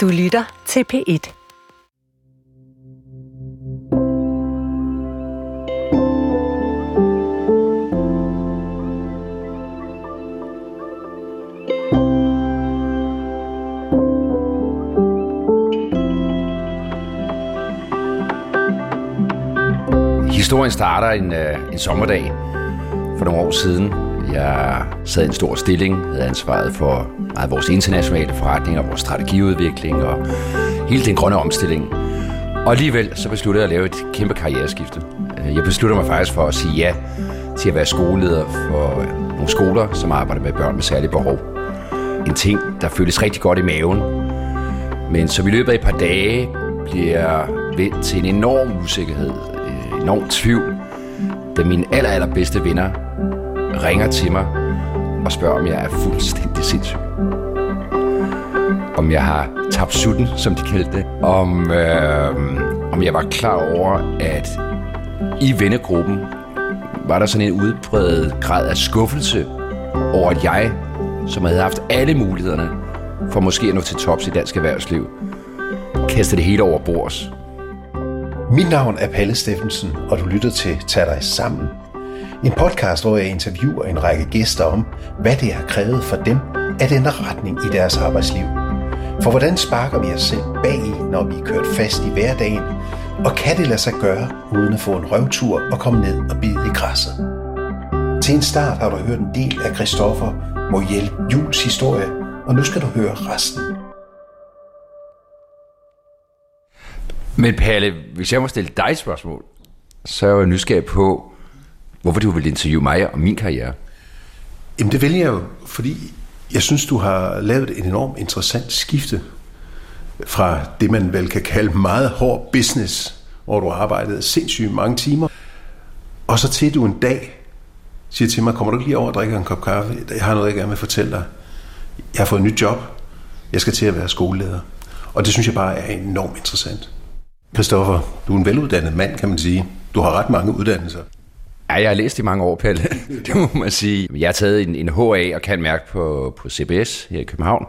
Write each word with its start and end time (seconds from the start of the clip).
Du 0.00 0.08
lytter 0.08 0.62
til 0.66 0.84
P1. 0.92 1.32
Historien 20.32 20.70
starter 20.70 21.10
en, 21.10 21.32
øh, 21.32 21.72
en 21.72 21.78
sommerdag 21.78 22.32
for 23.18 23.24
nogle 23.24 23.40
år 23.40 23.50
siden. 23.50 24.09
Jeg 24.32 24.84
sad 25.04 25.22
i 25.22 25.26
en 25.26 25.32
stor 25.32 25.54
stilling, 25.54 25.96
havde 26.06 26.24
ansvaret 26.24 26.74
for 26.74 27.10
meget 27.34 27.50
vores 27.50 27.68
internationale 27.68 28.34
forretninger, 28.34 28.82
vores 28.82 29.00
strategiudvikling 29.00 30.04
og 30.04 30.26
hele 30.88 31.04
den 31.04 31.16
grønne 31.16 31.38
omstilling. 31.38 31.94
Og 32.66 32.72
alligevel 32.72 33.12
så 33.14 33.28
besluttede 33.28 33.62
jeg 33.64 33.72
at 33.72 33.76
lave 33.76 33.86
et 33.86 34.06
kæmpe 34.14 34.34
karriereskifte. 34.34 35.00
Øh, 35.38 35.54
jeg 35.54 35.64
besluttede 35.64 36.00
mig 36.00 36.08
faktisk 36.08 36.34
for 36.34 36.46
at 36.46 36.54
sige 36.54 36.74
ja 36.74 36.94
til 37.58 37.68
at 37.68 37.74
være 37.74 37.86
skoleleder 37.86 38.44
for 38.46 39.00
øh, 39.00 39.28
nogle 39.28 39.48
skoler, 39.48 39.88
som 39.92 40.12
arbejder 40.12 40.42
med 40.42 40.52
børn 40.52 40.74
med 40.74 40.82
særlige 40.82 41.10
behov. 41.10 41.38
En 42.26 42.34
ting, 42.34 42.60
der 42.80 42.88
føles 42.88 43.22
rigtig 43.22 43.42
godt 43.42 43.58
i 43.58 43.62
maven, 43.62 44.00
men 45.12 45.28
som 45.28 45.48
i 45.48 45.50
løbet 45.50 45.72
af 45.72 45.74
et 45.74 45.80
par 45.80 45.98
dage 45.98 46.48
bliver 46.90 47.46
vendt 47.76 48.04
til 48.04 48.18
en 48.18 48.24
enorm 48.36 48.84
usikkerhed, 48.84 49.30
øh, 49.66 50.02
enorm 50.02 50.28
tvivl, 50.28 50.76
da 51.56 51.64
mine 51.64 51.84
aller, 51.92 52.10
allerbedste 52.10 52.64
venner 52.64 53.09
ringer 53.74 54.10
til 54.10 54.32
mig 54.32 54.46
og 55.24 55.32
spørger, 55.32 55.60
om 55.60 55.66
jeg 55.66 55.84
er 55.84 55.88
fuldstændig 55.88 56.64
sindssyg. 56.64 56.98
Om 58.96 59.10
jeg 59.10 59.24
har 59.24 59.48
tabt 59.70 59.94
sutten, 59.94 60.28
som 60.36 60.54
de 60.54 60.62
kaldte 60.62 60.92
det. 60.92 61.06
Om, 61.22 61.70
øh, 61.70 62.92
om 62.92 63.02
jeg 63.02 63.14
var 63.14 63.22
klar 63.30 63.74
over, 63.74 64.16
at 64.20 64.60
i 65.40 65.54
vennegruppen 65.58 66.18
var 67.08 67.18
der 67.18 67.26
sådan 67.26 67.46
en 67.46 67.60
udbredt 67.60 68.40
grad 68.40 68.68
af 68.68 68.76
skuffelse 68.76 69.46
over, 69.94 70.30
at 70.30 70.44
jeg, 70.44 70.72
som 71.26 71.44
havde 71.44 71.60
haft 71.60 71.82
alle 71.90 72.14
mulighederne 72.14 72.70
for 73.30 73.40
måske 73.40 73.68
at 73.68 73.74
nå 73.74 73.80
til 73.80 73.96
tops 73.96 74.26
i 74.26 74.30
dansk 74.30 74.56
erhvervsliv, 74.56 75.10
kastede 76.08 76.36
det 76.36 76.44
hele 76.44 76.62
over 76.62 76.78
bords. 76.78 77.30
Mit 78.52 78.70
navn 78.70 78.96
er 78.98 79.08
Palle 79.08 79.34
Steffensen, 79.34 79.96
og 80.08 80.18
du 80.18 80.26
lytter 80.26 80.50
til 80.50 80.76
Tag 80.86 81.06
dig 81.06 81.18
sammen. 81.20 81.68
En 82.44 82.52
podcast, 82.52 83.04
hvor 83.04 83.16
jeg 83.16 83.26
interviewer 83.26 83.84
en 83.84 84.02
række 84.02 84.24
gæster 84.24 84.64
om, 84.64 84.86
hvad 85.18 85.36
det 85.36 85.52
har 85.52 85.66
krævet 85.66 86.04
for 86.04 86.16
dem 86.16 86.38
at 86.80 86.92
ændre 86.92 87.10
retning 87.10 87.58
i 87.64 87.68
deres 87.68 87.96
arbejdsliv. 87.96 88.44
For 89.22 89.30
hvordan 89.30 89.56
sparker 89.56 89.98
vi 89.98 90.06
os 90.06 90.22
selv 90.22 90.42
bag 90.62 90.74
i, 90.74 90.90
når 91.10 91.24
vi 91.24 91.34
er 91.34 91.44
kørt 91.44 91.66
fast 91.66 92.02
i 92.04 92.10
hverdagen, 92.10 92.62
og 93.24 93.34
kan 93.36 93.56
det 93.56 93.66
lade 93.66 93.78
sig 93.78 93.92
gøre, 94.00 94.30
uden 94.52 94.72
at 94.72 94.80
få 94.80 94.92
en 94.92 95.12
røvtur 95.12 95.60
og 95.72 95.78
komme 95.78 96.00
ned 96.00 96.30
og 96.30 96.40
bide 96.40 96.66
i 96.66 96.74
græsset? 96.74 97.14
Til 98.22 98.34
en 98.34 98.42
start 98.42 98.78
har 98.78 98.90
du 98.90 98.96
hørt 98.96 99.18
en 99.18 99.34
del 99.34 99.60
af 99.64 99.74
Christoffer 99.74 100.32
Mojel 100.70 101.10
Jules 101.32 101.64
historie, 101.64 102.06
og 102.46 102.54
nu 102.54 102.62
skal 102.62 102.82
du 102.82 102.86
høre 102.86 103.14
resten. 103.14 103.62
Men 107.36 107.56
Palle, 107.56 107.92
hvis 108.14 108.32
jeg 108.32 108.40
må 108.40 108.48
stille 108.48 108.70
dig 108.76 108.86
et 108.90 108.98
spørgsmål, 108.98 109.44
så 110.04 110.26
er 110.26 110.38
jeg 110.38 110.46
nysgerrig 110.46 110.84
på, 110.84 111.29
hvorfor 112.02 112.20
du 112.20 112.30
vil 112.30 112.46
interviewe 112.46 112.82
mig 112.82 113.12
og 113.12 113.18
min 113.18 113.36
karriere. 113.36 113.72
Jamen 114.78 114.92
det 114.92 115.02
vælger 115.02 115.18
jeg 115.18 115.26
jo, 115.26 115.42
fordi 115.66 116.14
jeg 116.52 116.62
synes, 116.62 116.86
du 116.86 116.98
har 116.98 117.40
lavet 117.40 117.70
et 117.70 117.86
enormt 117.86 118.18
interessant 118.18 118.72
skifte 118.72 119.20
fra 120.26 120.60
det, 120.80 120.90
man 120.90 121.12
vel 121.12 121.28
kan 121.28 121.42
kalde 121.42 121.78
meget 121.78 122.10
hård 122.10 122.52
business, 122.52 123.14
hvor 123.44 123.60
du 123.60 123.68
har 123.68 123.76
arbejdet 123.76 124.24
sindssygt 124.24 124.74
mange 124.74 124.96
timer, 124.96 125.28
og 126.26 126.38
så 126.38 126.48
til 126.48 126.74
du 126.74 126.84
en 126.84 126.98
dag 127.02 127.40
siger 128.10 128.28
til 128.28 128.42
mig, 128.42 128.54
kommer 128.54 128.70
du 128.70 128.78
ikke 128.78 128.88
lige 128.88 128.98
over 128.98 129.08
og 129.08 129.14
drikker 129.14 129.38
en 129.38 129.44
kop 129.44 129.62
kaffe? 129.62 129.96
Jeg 130.10 130.24
har 130.24 130.34
noget, 130.34 130.46
jeg 130.46 130.56
gerne 130.56 130.68
vil 130.68 130.76
fortælle 130.78 131.10
dig. 131.10 131.24
Jeg 132.14 132.20
har 132.20 132.24
fået 132.24 132.38
et 132.38 132.44
nyt 132.44 132.62
job. 132.62 132.78
Jeg 133.52 133.60
skal 133.60 133.72
til 133.72 133.86
at 133.86 133.96
være 133.96 134.08
skoleleder. 134.08 134.60
Og 135.14 135.24
det 135.24 135.32
synes 135.32 135.46
jeg 135.46 135.54
bare 135.54 135.78
er 135.78 135.96
enormt 135.96 136.36
interessant. 136.36 136.90
Christoffer, 137.54 138.00
du 138.28 138.34
er 138.34 138.38
en 138.38 138.44
veluddannet 138.44 138.96
mand, 138.96 139.18
kan 139.18 139.28
man 139.28 139.38
sige. 139.38 139.66
Du 139.94 140.00
har 140.00 140.12
ret 140.12 140.30
mange 140.30 140.52
uddannelser. 140.52 141.00
Ja, 141.70 141.74
jeg 141.74 141.90
har 141.90 141.94
læst 141.94 142.18
i 142.18 142.22
mange 142.22 142.44
år, 142.44 142.54
Pelle. 142.54 142.82
det 143.26 143.36
må 143.36 143.48
man 143.54 143.70
sige. 143.70 144.08
Jeg 144.16 144.28
har 144.28 144.32
taget 144.32 144.62
en, 144.62 144.74
en 144.74 144.88
HA 144.88 145.34
og 145.34 145.42
kan 145.42 145.62
mærke 145.62 145.86
på, 145.88 146.34
på 146.38 146.48
CBS 146.48 147.04
her 147.10 147.20
i 147.20 147.24
København. 147.24 147.66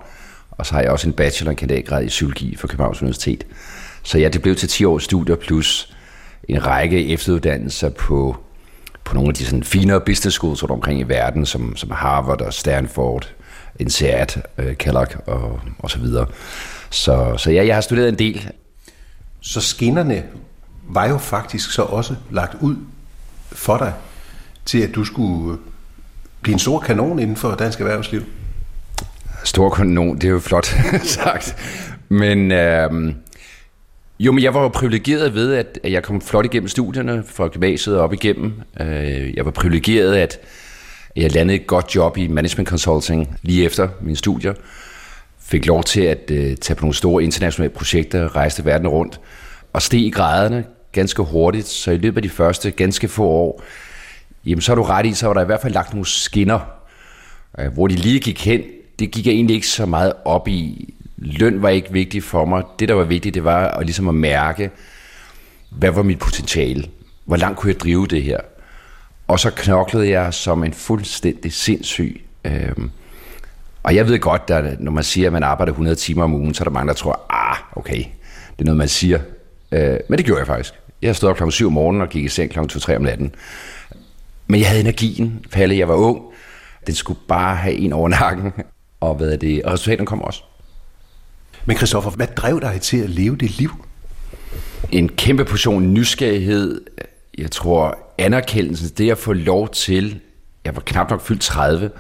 Og 0.51 0.65
så 0.65 0.73
har 0.73 0.81
jeg 0.81 0.91
også 0.91 1.07
en 1.07 1.13
bachelor 1.13 1.51
og 1.51 1.57
kandidatgrad 1.57 2.03
i 2.03 2.07
psykologi 2.07 2.55
fra 2.55 2.67
Københavns 2.67 3.01
Universitet. 3.01 3.43
Så 4.03 4.17
ja, 4.17 4.27
det 4.27 4.41
blev 4.41 4.55
til 4.55 4.69
10 4.69 4.85
års 4.85 5.03
studier 5.03 5.35
plus 5.35 5.93
en 6.47 6.65
række 6.65 7.13
efteruddannelser 7.13 7.89
på, 7.89 8.37
på 9.03 9.13
nogle 9.13 9.29
af 9.29 9.33
de 9.33 9.45
sådan 9.45 9.63
finere 9.63 10.01
business 10.01 10.35
schools 10.35 10.63
rundt 10.63 10.71
omkring 10.71 10.99
i 10.99 11.03
verden, 11.03 11.45
som, 11.45 11.75
som 11.75 11.91
Harvard 11.91 12.41
og 12.41 12.53
Stanford, 12.53 13.29
INSEAD, 13.79 14.41
øh, 14.57 14.75
Kellogg 14.75 15.09
og, 15.27 15.59
og 15.79 15.91
så 15.91 15.99
videre. 15.99 16.25
Så, 16.89 17.33
så 17.37 17.51
ja, 17.51 17.65
jeg 17.65 17.75
har 17.75 17.81
studeret 17.81 18.09
en 18.09 18.19
del. 18.19 18.51
Så 19.41 19.61
skinnerne 19.61 20.23
var 20.89 21.09
jo 21.09 21.17
faktisk 21.17 21.71
så 21.71 21.81
også 21.81 22.15
lagt 22.31 22.55
ud 22.61 22.75
for 23.51 23.77
dig 23.77 23.93
til, 24.65 24.81
at 24.81 24.95
du 24.95 25.05
skulle 25.05 25.57
blive 26.41 26.53
en 26.53 26.59
stor 26.59 26.79
kanon 26.79 27.19
inden 27.19 27.35
for 27.35 27.55
dansk 27.55 27.79
erhvervsliv. 27.79 28.21
Stor 29.43 29.69
kanon, 29.69 30.15
det 30.15 30.23
er 30.23 30.29
jo 30.29 30.39
flot 30.39 30.75
sagt. 31.03 31.55
Men 32.09 32.51
øh, 32.51 33.13
jo, 34.19 34.31
men 34.31 34.43
jeg 34.43 34.53
var 34.53 34.61
jo 34.61 34.67
privilegeret 34.67 35.33
ved, 35.33 35.53
at, 35.53 35.79
at 35.83 35.91
jeg 35.91 36.03
kom 36.03 36.21
flot 36.21 36.45
igennem 36.45 36.67
studierne 36.67 37.23
fra 37.27 37.47
gymnasiet 37.47 37.97
og 37.97 38.03
op 38.03 38.13
igennem. 38.13 38.53
Øh, 38.79 39.35
jeg 39.35 39.45
var 39.45 39.51
privilegeret, 39.51 40.15
at 40.15 40.39
jeg 41.15 41.31
landede 41.31 41.59
et 41.59 41.67
godt 41.67 41.95
job 41.95 42.17
i 42.17 42.27
management 42.27 42.69
consulting 42.69 43.39
lige 43.41 43.65
efter 43.65 43.87
mine 44.01 44.15
studier. 44.15 44.53
Fik 45.41 45.65
lov 45.65 45.83
til 45.83 46.01
at 46.01 46.31
øh, 46.31 46.55
tage 46.55 46.75
på 46.75 46.81
nogle 46.85 46.95
store 46.95 47.23
internationale 47.23 47.73
projekter, 47.73 48.35
rejste 48.35 48.65
verden 48.65 48.87
rundt 48.87 49.19
og 49.73 49.81
steg 49.81 49.99
i 49.99 50.09
graderne 50.09 50.63
ganske 50.91 51.23
hurtigt. 51.23 51.67
Så 51.67 51.91
i 51.91 51.97
løbet 51.97 52.17
af 52.17 52.23
de 52.23 52.29
første 52.29 52.71
ganske 52.71 53.07
få 53.07 53.23
år, 53.23 53.63
jamen 54.45 54.61
så 54.61 54.71
har 54.71 54.75
du 54.75 54.83
ret 54.83 55.05
i, 55.05 55.13
så 55.13 55.27
var 55.27 55.33
der 55.33 55.41
i 55.41 55.45
hvert 55.45 55.61
fald 55.61 55.73
lagt 55.73 55.93
nogle 55.93 56.05
skinner, 56.05 56.59
øh, 57.59 57.73
hvor 57.73 57.87
de 57.87 57.95
lige 57.95 58.19
gik 58.19 58.45
hen. 58.45 58.61
Det 58.99 59.11
gik 59.11 59.25
jeg 59.25 59.33
egentlig 59.33 59.53
ikke 59.53 59.67
så 59.67 59.85
meget 59.85 60.13
op 60.25 60.47
i. 60.47 60.93
Løn 61.17 61.61
var 61.61 61.69
ikke 61.69 61.91
vigtigt 61.91 62.25
for 62.25 62.45
mig. 62.45 62.63
Det, 62.79 62.89
der 62.89 62.95
var 62.95 63.03
vigtigt, 63.03 63.35
det 63.35 63.43
var 63.43 63.67
at, 63.67 63.85
ligesom 63.85 64.07
at 64.07 64.15
mærke, 64.15 64.71
hvad 65.69 65.91
var 65.91 66.03
mit 66.03 66.19
potentiale? 66.19 66.89
Hvor 67.25 67.35
langt 67.35 67.59
kunne 67.59 67.71
jeg 67.73 67.79
drive 67.79 68.07
det 68.07 68.23
her? 68.23 68.39
Og 69.27 69.39
så 69.39 69.51
knoklede 69.51 70.09
jeg 70.09 70.33
som 70.33 70.63
en 70.63 70.73
fuldstændig 70.73 71.53
sindssyg. 71.53 72.21
Øhm, 72.45 72.91
og 73.83 73.95
jeg 73.95 74.07
ved 74.07 74.19
godt, 74.19 74.41
at 74.49 74.79
når 74.79 74.91
man 74.91 75.03
siger, 75.03 75.27
at 75.27 75.33
man 75.33 75.43
arbejder 75.43 75.71
100 75.71 75.95
timer 75.95 76.23
om 76.23 76.33
ugen, 76.33 76.53
så 76.53 76.61
er 76.61 76.65
der 76.65 76.71
mange, 76.71 76.87
der 76.87 76.93
tror, 76.93 77.21
ah, 77.29 77.57
okay, 77.75 77.97
det 77.97 78.59
er 78.59 78.63
noget, 78.63 78.77
man 78.77 78.87
siger. 78.87 79.19
Øh, 79.71 79.99
men 80.09 80.17
det 80.17 80.25
gjorde 80.25 80.39
jeg 80.39 80.47
faktisk. 80.47 80.73
Jeg 81.01 81.15
stod 81.15 81.29
op 81.29 81.35
klokken 81.35 81.51
7 81.51 81.67
om 81.67 81.73
morgenen 81.73 82.01
og 82.01 82.09
gik 82.09 82.25
i 82.25 82.27
seng 82.27 82.51
klokken 82.51 82.81
2-3 82.81 82.95
om 82.95 83.01
natten. 83.01 83.35
Men 84.47 84.59
jeg 84.59 84.69
havde 84.69 84.81
energien, 84.81 85.45
Palle, 85.51 85.77
jeg 85.77 85.87
var 85.87 85.95
ung. 85.95 86.21
Den 86.87 86.95
skulle 86.95 87.19
bare 87.27 87.55
have 87.55 87.75
en 87.75 87.93
over 87.93 88.09
nakken. 88.09 88.53
Og, 88.99 89.15
hvad 89.15 89.31
er 89.31 89.37
det? 89.37 89.63
og 89.63 89.73
resultaterne 89.73 90.05
kom 90.05 90.21
også. 90.21 90.43
Men 91.65 91.77
Christoffer, 91.77 92.11
hvad 92.11 92.27
drev 92.27 92.61
dig 92.61 92.81
til 92.81 92.97
at 92.97 93.09
leve 93.09 93.35
det 93.35 93.57
liv? 93.57 93.85
En 94.91 95.09
kæmpe 95.09 95.45
portion 95.45 95.93
nysgerrighed. 95.93 96.81
Jeg 97.37 97.51
tror, 97.51 97.97
anerkendelsen, 98.17 98.89
det 98.97 99.11
at 99.11 99.17
få 99.17 99.33
lov 99.33 99.69
til, 99.69 100.19
jeg 100.65 100.75
var 100.75 100.81
knap 100.81 101.09
nok 101.09 101.21
fyldt 101.21 101.41
30, 101.41 101.91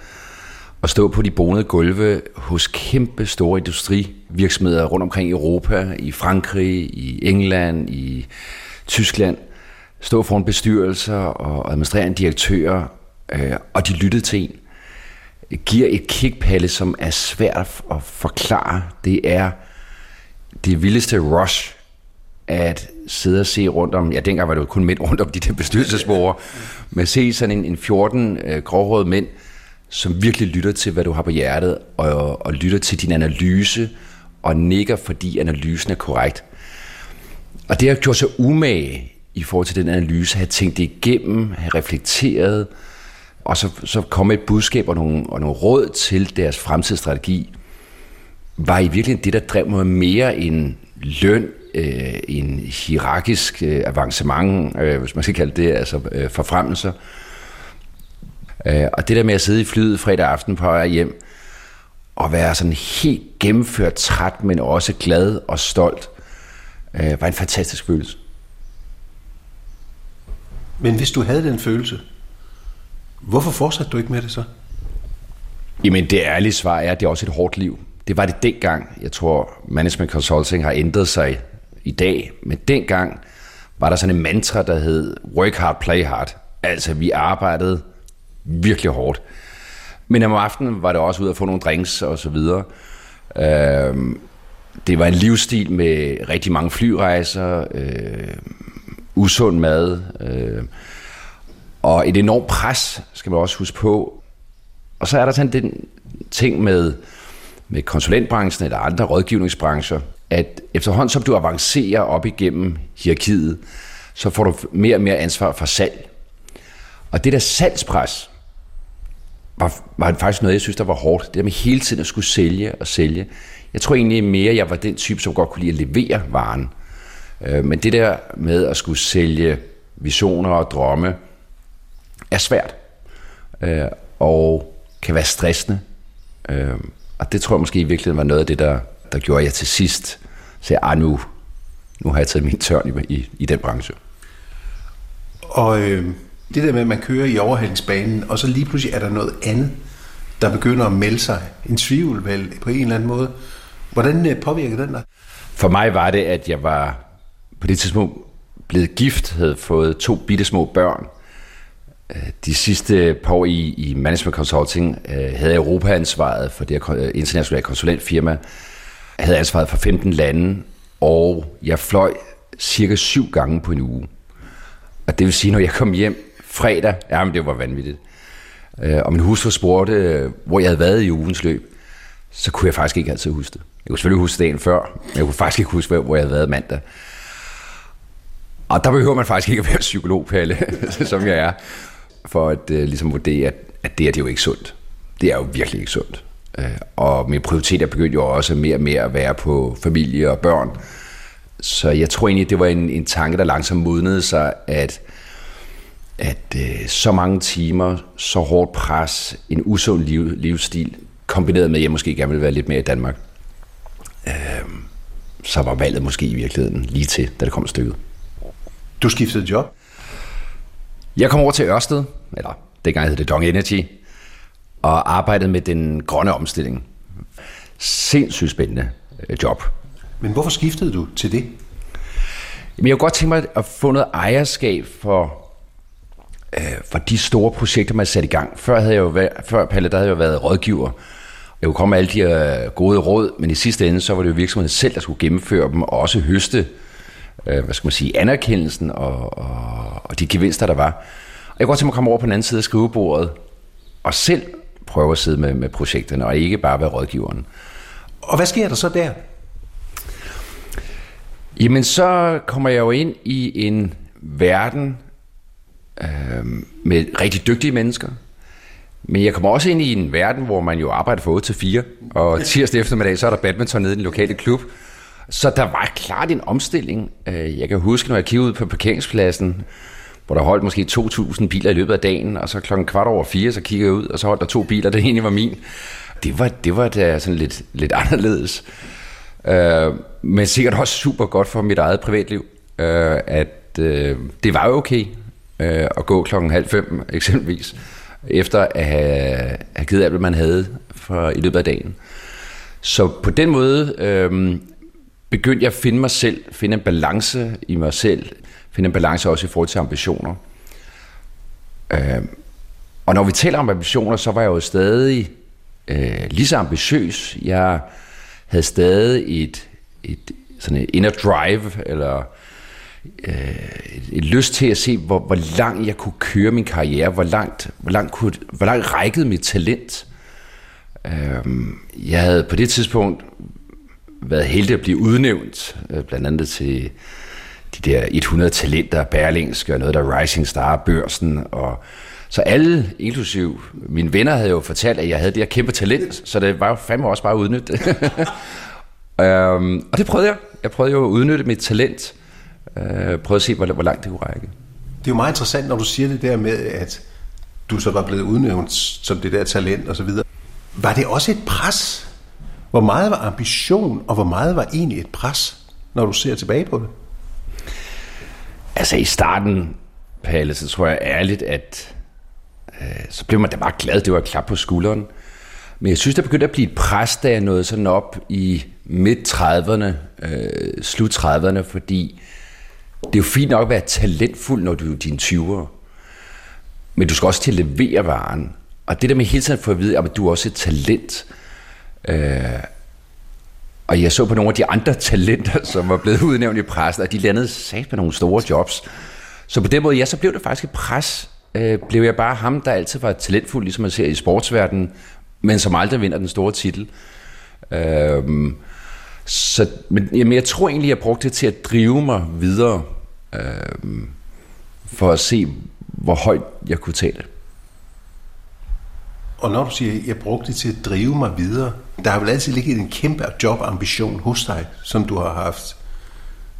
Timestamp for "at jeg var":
156.23-156.99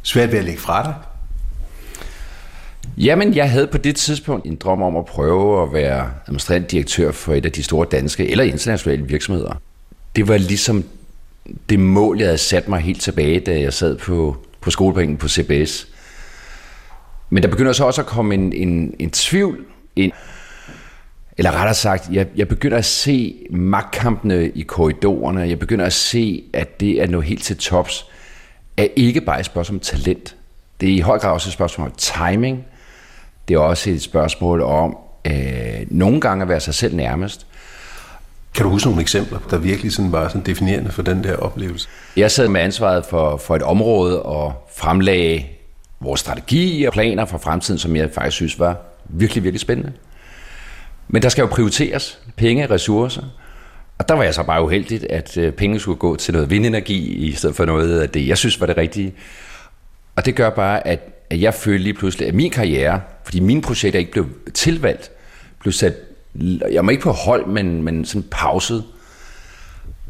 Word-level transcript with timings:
svært 0.02 0.32
ved 0.32 0.38
at 0.38 0.44
lægge 0.44 0.60
fra 0.60 0.82
dig? 0.82 0.94
Jamen, 2.98 3.34
jeg 3.34 3.50
havde 3.50 3.66
på 3.66 3.78
det 3.78 3.96
tidspunkt 3.96 4.46
en 4.46 4.56
drøm 4.56 4.82
om 4.82 4.96
at 4.96 5.04
prøve 5.04 5.62
at 5.62 5.72
være 5.72 6.10
administrerende 6.26 6.68
direktør 6.68 7.12
for 7.12 7.34
et 7.34 7.46
af 7.46 7.52
de 7.52 7.62
store 7.62 7.86
danske 7.90 8.30
eller 8.30 8.44
internationale 8.44 9.02
virksomheder. 9.02 9.54
Det 10.16 10.28
var 10.28 10.36
ligesom 10.36 10.84
det 11.68 11.80
mål, 11.80 12.18
jeg 12.18 12.26
havde 12.26 12.38
sat 12.38 12.68
mig 12.68 12.80
helt 12.80 13.00
tilbage, 13.00 13.40
da 13.40 13.60
jeg 13.60 13.72
sad 13.72 13.96
på, 13.96 14.36
på 14.60 14.70
skolebænken 14.70 15.16
på 15.16 15.28
CBS. 15.28 15.88
Men 17.30 17.42
der 17.42 17.48
begynder 17.48 17.72
så 17.72 17.84
også 17.84 18.00
at 18.00 18.06
komme 18.06 18.34
en, 18.34 18.52
en, 18.52 18.94
en 18.98 19.10
tvivl 19.10 19.64
ind. 19.96 20.12
Eller 21.38 21.50
rettere 21.50 21.74
sagt, 21.74 22.08
jeg, 22.12 22.26
jeg 22.36 22.48
begynder 22.48 22.78
at 22.78 22.84
se 22.84 23.46
magtkampene 23.50 24.48
i 24.48 24.62
korridorerne. 24.62 25.40
Jeg 25.40 25.58
begynder 25.58 25.86
at 25.86 25.92
se, 25.92 26.44
at 26.52 26.80
det 26.80 26.98
at 26.98 27.10
nå 27.10 27.20
helt 27.20 27.42
til 27.42 27.56
tops, 27.56 28.06
er 28.76 28.86
ikke 28.96 29.20
bare 29.20 29.40
et 29.40 29.46
spørgsmål 29.46 29.76
om 29.76 29.80
talent. 29.80 30.36
Det 30.80 30.88
er 30.88 30.94
i 30.94 31.00
høj 31.00 31.18
grad 31.18 31.32
også 31.32 31.48
et 31.48 31.52
spørgsmål 31.52 31.86
om 31.86 31.94
timing. 31.96 32.64
Det 33.48 33.54
er 33.54 33.58
også 33.58 33.90
et 33.90 34.02
spørgsmål 34.02 34.62
om 34.62 34.96
øh, 35.26 35.86
nogle 35.90 36.20
gange 36.20 36.42
at 36.42 36.48
være 36.48 36.60
sig 36.60 36.74
selv 36.74 36.96
nærmest. 36.96 37.46
Kan 38.54 38.64
du 38.64 38.70
huske 38.70 38.88
nogle 38.88 39.02
eksempler, 39.02 39.38
der 39.50 39.58
virkelig 39.58 39.92
sådan 39.92 40.12
var 40.12 40.28
sådan 40.28 40.42
definerende 40.42 40.90
for 40.90 41.02
den 41.02 41.24
der 41.24 41.36
oplevelse? 41.36 41.88
Jeg 42.16 42.30
sad 42.30 42.48
med 42.48 42.60
ansvaret 42.60 43.06
for, 43.06 43.36
for 43.36 43.56
et 43.56 43.62
område 43.62 44.22
og 44.22 44.68
fremlagde 44.76 45.44
vores 46.00 46.20
strategi 46.20 46.84
og 46.84 46.92
planer 46.92 47.24
for 47.24 47.38
fremtiden, 47.38 47.78
som 47.78 47.96
jeg 47.96 48.10
faktisk 48.14 48.36
synes 48.36 48.58
var 48.58 48.76
virkelig, 49.08 49.44
virkelig 49.44 49.60
spændende. 49.60 49.92
Men 51.08 51.22
der 51.22 51.28
skal 51.28 51.42
jo 51.42 51.48
prioriteres 51.48 52.18
penge 52.36 52.64
og 52.64 52.70
ressourcer. 52.70 53.22
Og 53.98 54.08
der 54.08 54.14
var 54.14 54.22
jeg 54.22 54.34
så 54.34 54.42
bare 54.42 54.64
uheldigt, 54.64 55.04
at 55.04 55.36
øh, 55.36 55.42
pengene 55.42 55.52
penge 55.56 55.80
skulle 55.80 55.98
gå 55.98 56.16
til 56.16 56.34
noget 56.34 56.50
vindenergi, 56.50 57.14
i 57.14 57.32
stedet 57.32 57.56
for 57.56 57.64
noget 57.64 58.00
af 58.00 58.08
det, 58.08 58.28
jeg 58.28 58.38
synes 58.38 58.60
var 58.60 58.66
det 58.66 58.76
rigtige. 58.76 59.14
Og 60.16 60.26
det 60.26 60.34
gør 60.34 60.50
bare, 60.50 60.86
at 60.86 61.00
jeg 61.30 61.54
følte 61.54 61.82
lige 61.82 61.94
pludselig, 61.94 62.28
at 62.28 62.34
min 62.34 62.50
karriere, 62.50 63.00
fordi 63.24 63.40
mine 63.40 63.62
projekter 63.62 63.98
ikke 63.98 64.12
blev 64.12 64.26
tilvalgt, 64.54 65.10
blev 65.60 65.72
sat, 65.72 65.94
jeg 66.70 66.86
var 66.86 66.90
ikke 66.90 67.02
på 67.02 67.12
hold, 67.12 67.46
men, 67.46 67.82
men 67.82 68.04
sådan 68.04 68.24
pauset. 68.30 68.84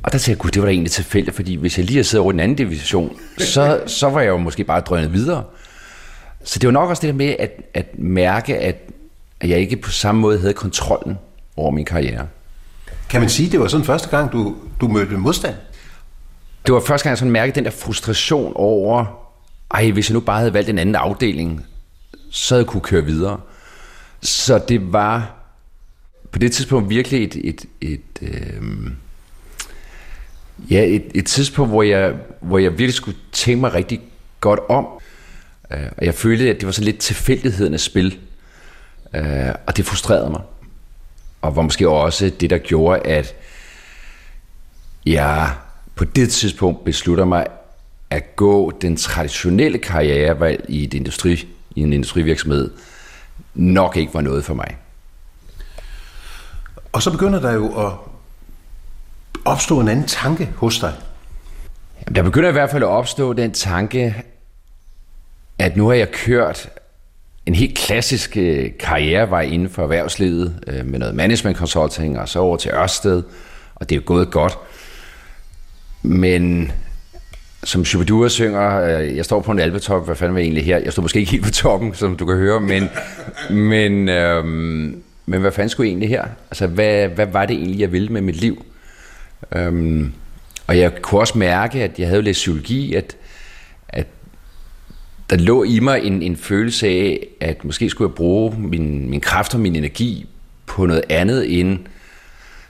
Og 0.03 0.13
der 0.13 0.19
tænkte 0.19 0.31
jeg, 0.31 0.39
gud, 0.39 0.51
det 0.51 0.63
var 0.63 0.67
da 0.67 0.73
egentlig 0.73 0.91
tilfældigt, 0.91 1.37
fordi 1.37 1.55
hvis 1.55 1.79
jeg 1.79 1.87
lige 1.87 1.97
havde 1.97 2.05
siddet 2.05 2.23
over 2.23 2.33
i 2.33 2.35
den 2.35 2.41
anden 2.41 2.57
division, 2.57 3.17
så, 3.39 3.83
så 3.87 4.11
var 4.11 4.21
jeg 4.21 4.29
jo 4.29 4.37
måske 4.37 4.65
bare 4.65 4.81
drønet 4.81 5.13
videre. 5.13 5.45
Så 6.45 6.59
det 6.59 6.67
var 6.67 6.73
nok 6.73 6.91
også 6.91 7.01
det 7.01 7.09
der 7.09 7.15
med 7.15 7.37
at, 7.39 7.51
at 7.75 7.99
mærke, 7.99 8.59
at, 8.59 8.77
at 9.41 9.49
jeg 9.49 9.59
ikke 9.59 9.77
på 9.77 9.91
samme 9.91 10.21
måde 10.21 10.39
havde 10.41 10.55
kontrollen 10.55 11.19
over 11.57 11.71
min 11.71 11.85
karriere. 11.85 12.27
Kan 13.11 13.21
man 13.21 13.31
sige, 13.31 13.51
det 13.51 13.61
var 13.61 13.69
sådan 13.69 13.87
første 13.87 14.09
gang, 14.09 14.33
du, 14.33 14.57
du 14.81 14.89
mødte 14.89 15.17
modstand? 15.17 15.55
Det 16.67 16.75
var 16.75 16.81
første 16.81 17.05
gang, 17.05 17.11
jeg 17.11 17.19
sådan 17.19 17.33
mærkede 17.33 17.55
den 17.55 17.65
der 17.65 17.71
frustration 17.71 18.53
over, 18.57 19.05
ej, 19.71 19.91
hvis 19.91 20.11
jeg 20.11 20.15
nu 20.15 20.21
bare 20.21 20.39
havde 20.39 20.55
valgt 20.55 20.71
en 20.71 20.79
anden 20.79 20.95
afdeling, 20.95 21.67
så 22.31 22.55
havde 22.55 22.63
jeg 22.63 22.69
kunne 22.69 22.81
køre 22.81 23.05
videre. 23.05 23.41
Så 24.23 24.59
det 24.69 24.93
var 24.93 25.42
på 26.33 26.39
det 26.39 26.53
tidspunkt 26.53 26.91
virkelig 26.91 27.25
et, 27.25 27.37
et, 27.37 27.67
et, 27.81 28.01
øh, 28.23 28.63
ja, 30.71 30.85
et, 30.85 31.05
et 31.15 31.27
tidspunkt, 31.27 31.71
hvor 31.73 31.83
jeg, 31.83 32.15
hvor 32.41 32.59
jeg 32.59 32.71
virkelig 32.71 32.95
skulle 32.95 33.19
tænke 33.33 33.61
mig 33.61 33.75
rigtig 33.75 34.01
godt 34.41 34.61
om. 34.69 34.87
Øh, 35.71 35.87
og 35.97 36.05
jeg 36.05 36.15
følte, 36.15 36.51
at 36.51 36.57
det 36.57 36.67
var 36.67 36.73
så 36.73 36.83
lidt 36.83 36.99
tilfældighedernes 36.99 37.83
spil. 37.83 38.19
Øh, 39.15 39.55
og 39.67 39.77
det 39.77 39.85
frustrerede 39.85 40.31
mig. 40.31 40.41
Og 41.43 41.57
var 41.57 41.63
måske 41.63 41.89
også 41.89 42.33
det, 42.41 42.51
der 42.51 42.59
gjorde, 42.59 43.01
at 43.01 43.35
jeg 45.07 45.51
på 45.95 46.05
det 46.05 46.31
tidspunkt 46.31 46.85
beslutter 46.85 47.25
mig 47.25 47.47
at 48.11 48.37
gå 48.37 48.71
den 48.71 48.97
traditionelle 48.97 49.79
karrierevalg 49.79 50.65
i, 50.69 50.85
et 50.85 50.95
industri, 50.95 51.49
i 51.77 51.81
en 51.81 51.93
industrivirksomhed 51.93 52.71
nok 53.55 53.97
ikke 53.97 54.15
var 54.15 54.21
noget 54.21 54.45
for 54.45 54.55
mig. 54.55 54.77
Og 56.93 57.03
så 57.03 57.11
begynder 57.11 57.41
der 57.41 57.53
jo 57.53 57.87
at 57.87 57.93
opstå 59.45 59.81
en 59.81 59.89
anden 59.89 60.07
tanke 60.07 60.51
hos 60.57 60.79
dig. 60.79 60.93
Jamen, 62.01 62.15
der 62.15 62.23
begynder 62.23 62.49
i 62.49 62.53
hvert 62.53 62.71
fald 62.71 62.83
at 62.83 62.89
opstå 62.89 63.33
den 63.33 63.53
tanke, 63.53 64.23
at 65.59 65.77
nu 65.77 65.89
har 65.89 65.95
jeg 65.95 66.11
kørt 66.11 66.69
en 67.47 67.55
helt 67.55 67.79
klassisk 67.79 68.37
øh, 68.37 68.71
karrierevej 68.81 69.43
inden 69.43 69.69
for 69.69 69.83
erhvervslivet 69.83 70.65
øh, 70.67 70.87
med 70.87 70.99
noget 70.99 71.15
management 71.15 71.59
consulting 71.59 72.19
og 72.19 72.29
så 72.29 72.39
over 72.39 72.57
til 72.57 72.71
Ørsted, 72.71 73.23
og 73.75 73.89
det 73.89 73.95
er 73.95 74.01
jo 74.01 74.03
gået 74.07 74.31
godt. 74.31 74.59
Men 76.03 76.73
som 77.65 77.85
Shubidua 77.85 78.29
synger, 78.29 78.81
øh, 78.81 79.17
jeg 79.17 79.25
står 79.25 79.41
på 79.41 79.53
en 79.53 79.59
albetop, 79.59 80.05
hvad 80.05 80.17
fanden 80.17 80.35
var 80.35 80.39
jeg 80.39 80.45
egentlig 80.45 80.65
her? 80.65 80.79
Jeg 80.79 80.93
står 80.93 81.03
måske 81.03 81.19
ikke 81.19 81.31
helt 81.31 81.45
på 81.45 81.51
toppen, 81.51 81.95
som 81.95 82.17
du 82.17 82.27
kan 82.27 82.37
høre, 82.37 82.61
men, 82.61 82.89
men, 83.51 84.09
øhm, 84.09 85.03
men 85.27 85.41
hvad 85.41 85.53
fanden 85.53 85.69
skulle 85.69 85.87
jeg 85.87 85.91
egentlig 85.91 86.09
her? 86.09 86.25
Altså, 86.51 86.67
hvad, 86.67 87.09
hvad 87.09 87.27
var 87.27 87.47
det 87.47 87.57
egentlig, 87.57 87.81
jeg 87.81 87.93
ville 87.93 88.09
med 88.09 88.21
mit 88.21 88.37
liv? 88.37 88.65
Øhm, 89.53 90.13
og 90.67 90.79
jeg 90.79 91.03
kunne 91.03 91.21
også 91.21 91.39
mærke, 91.39 91.83
at 91.83 91.99
jeg 91.99 92.09
havde 92.09 92.23
læst 92.23 92.39
psykologi, 92.39 92.95
at, 92.95 93.17
at 93.89 94.07
der 95.31 95.37
lå 95.37 95.65
i 95.65 95.81
mig 95.81 96.05
en, 96.05 96.23
en 96.23 96.37
følelse 96.37 96.87
af, 96.87 97.27
at 97.41 97.65
måske 97.65 97.91
skulle 97.91 98.11
jeg 98.11 98.15
bruge 98.15 98.59
min, 98.59 99.11
min 99.11 99.21
kraft 99.21 99.55
og 99.55 99.61
min 99.61 99.77
energi 99.77 100.29
på 100.67 100.87
noget 100.87 101.05
andet 101.09 101.61
end, 101.61 101.79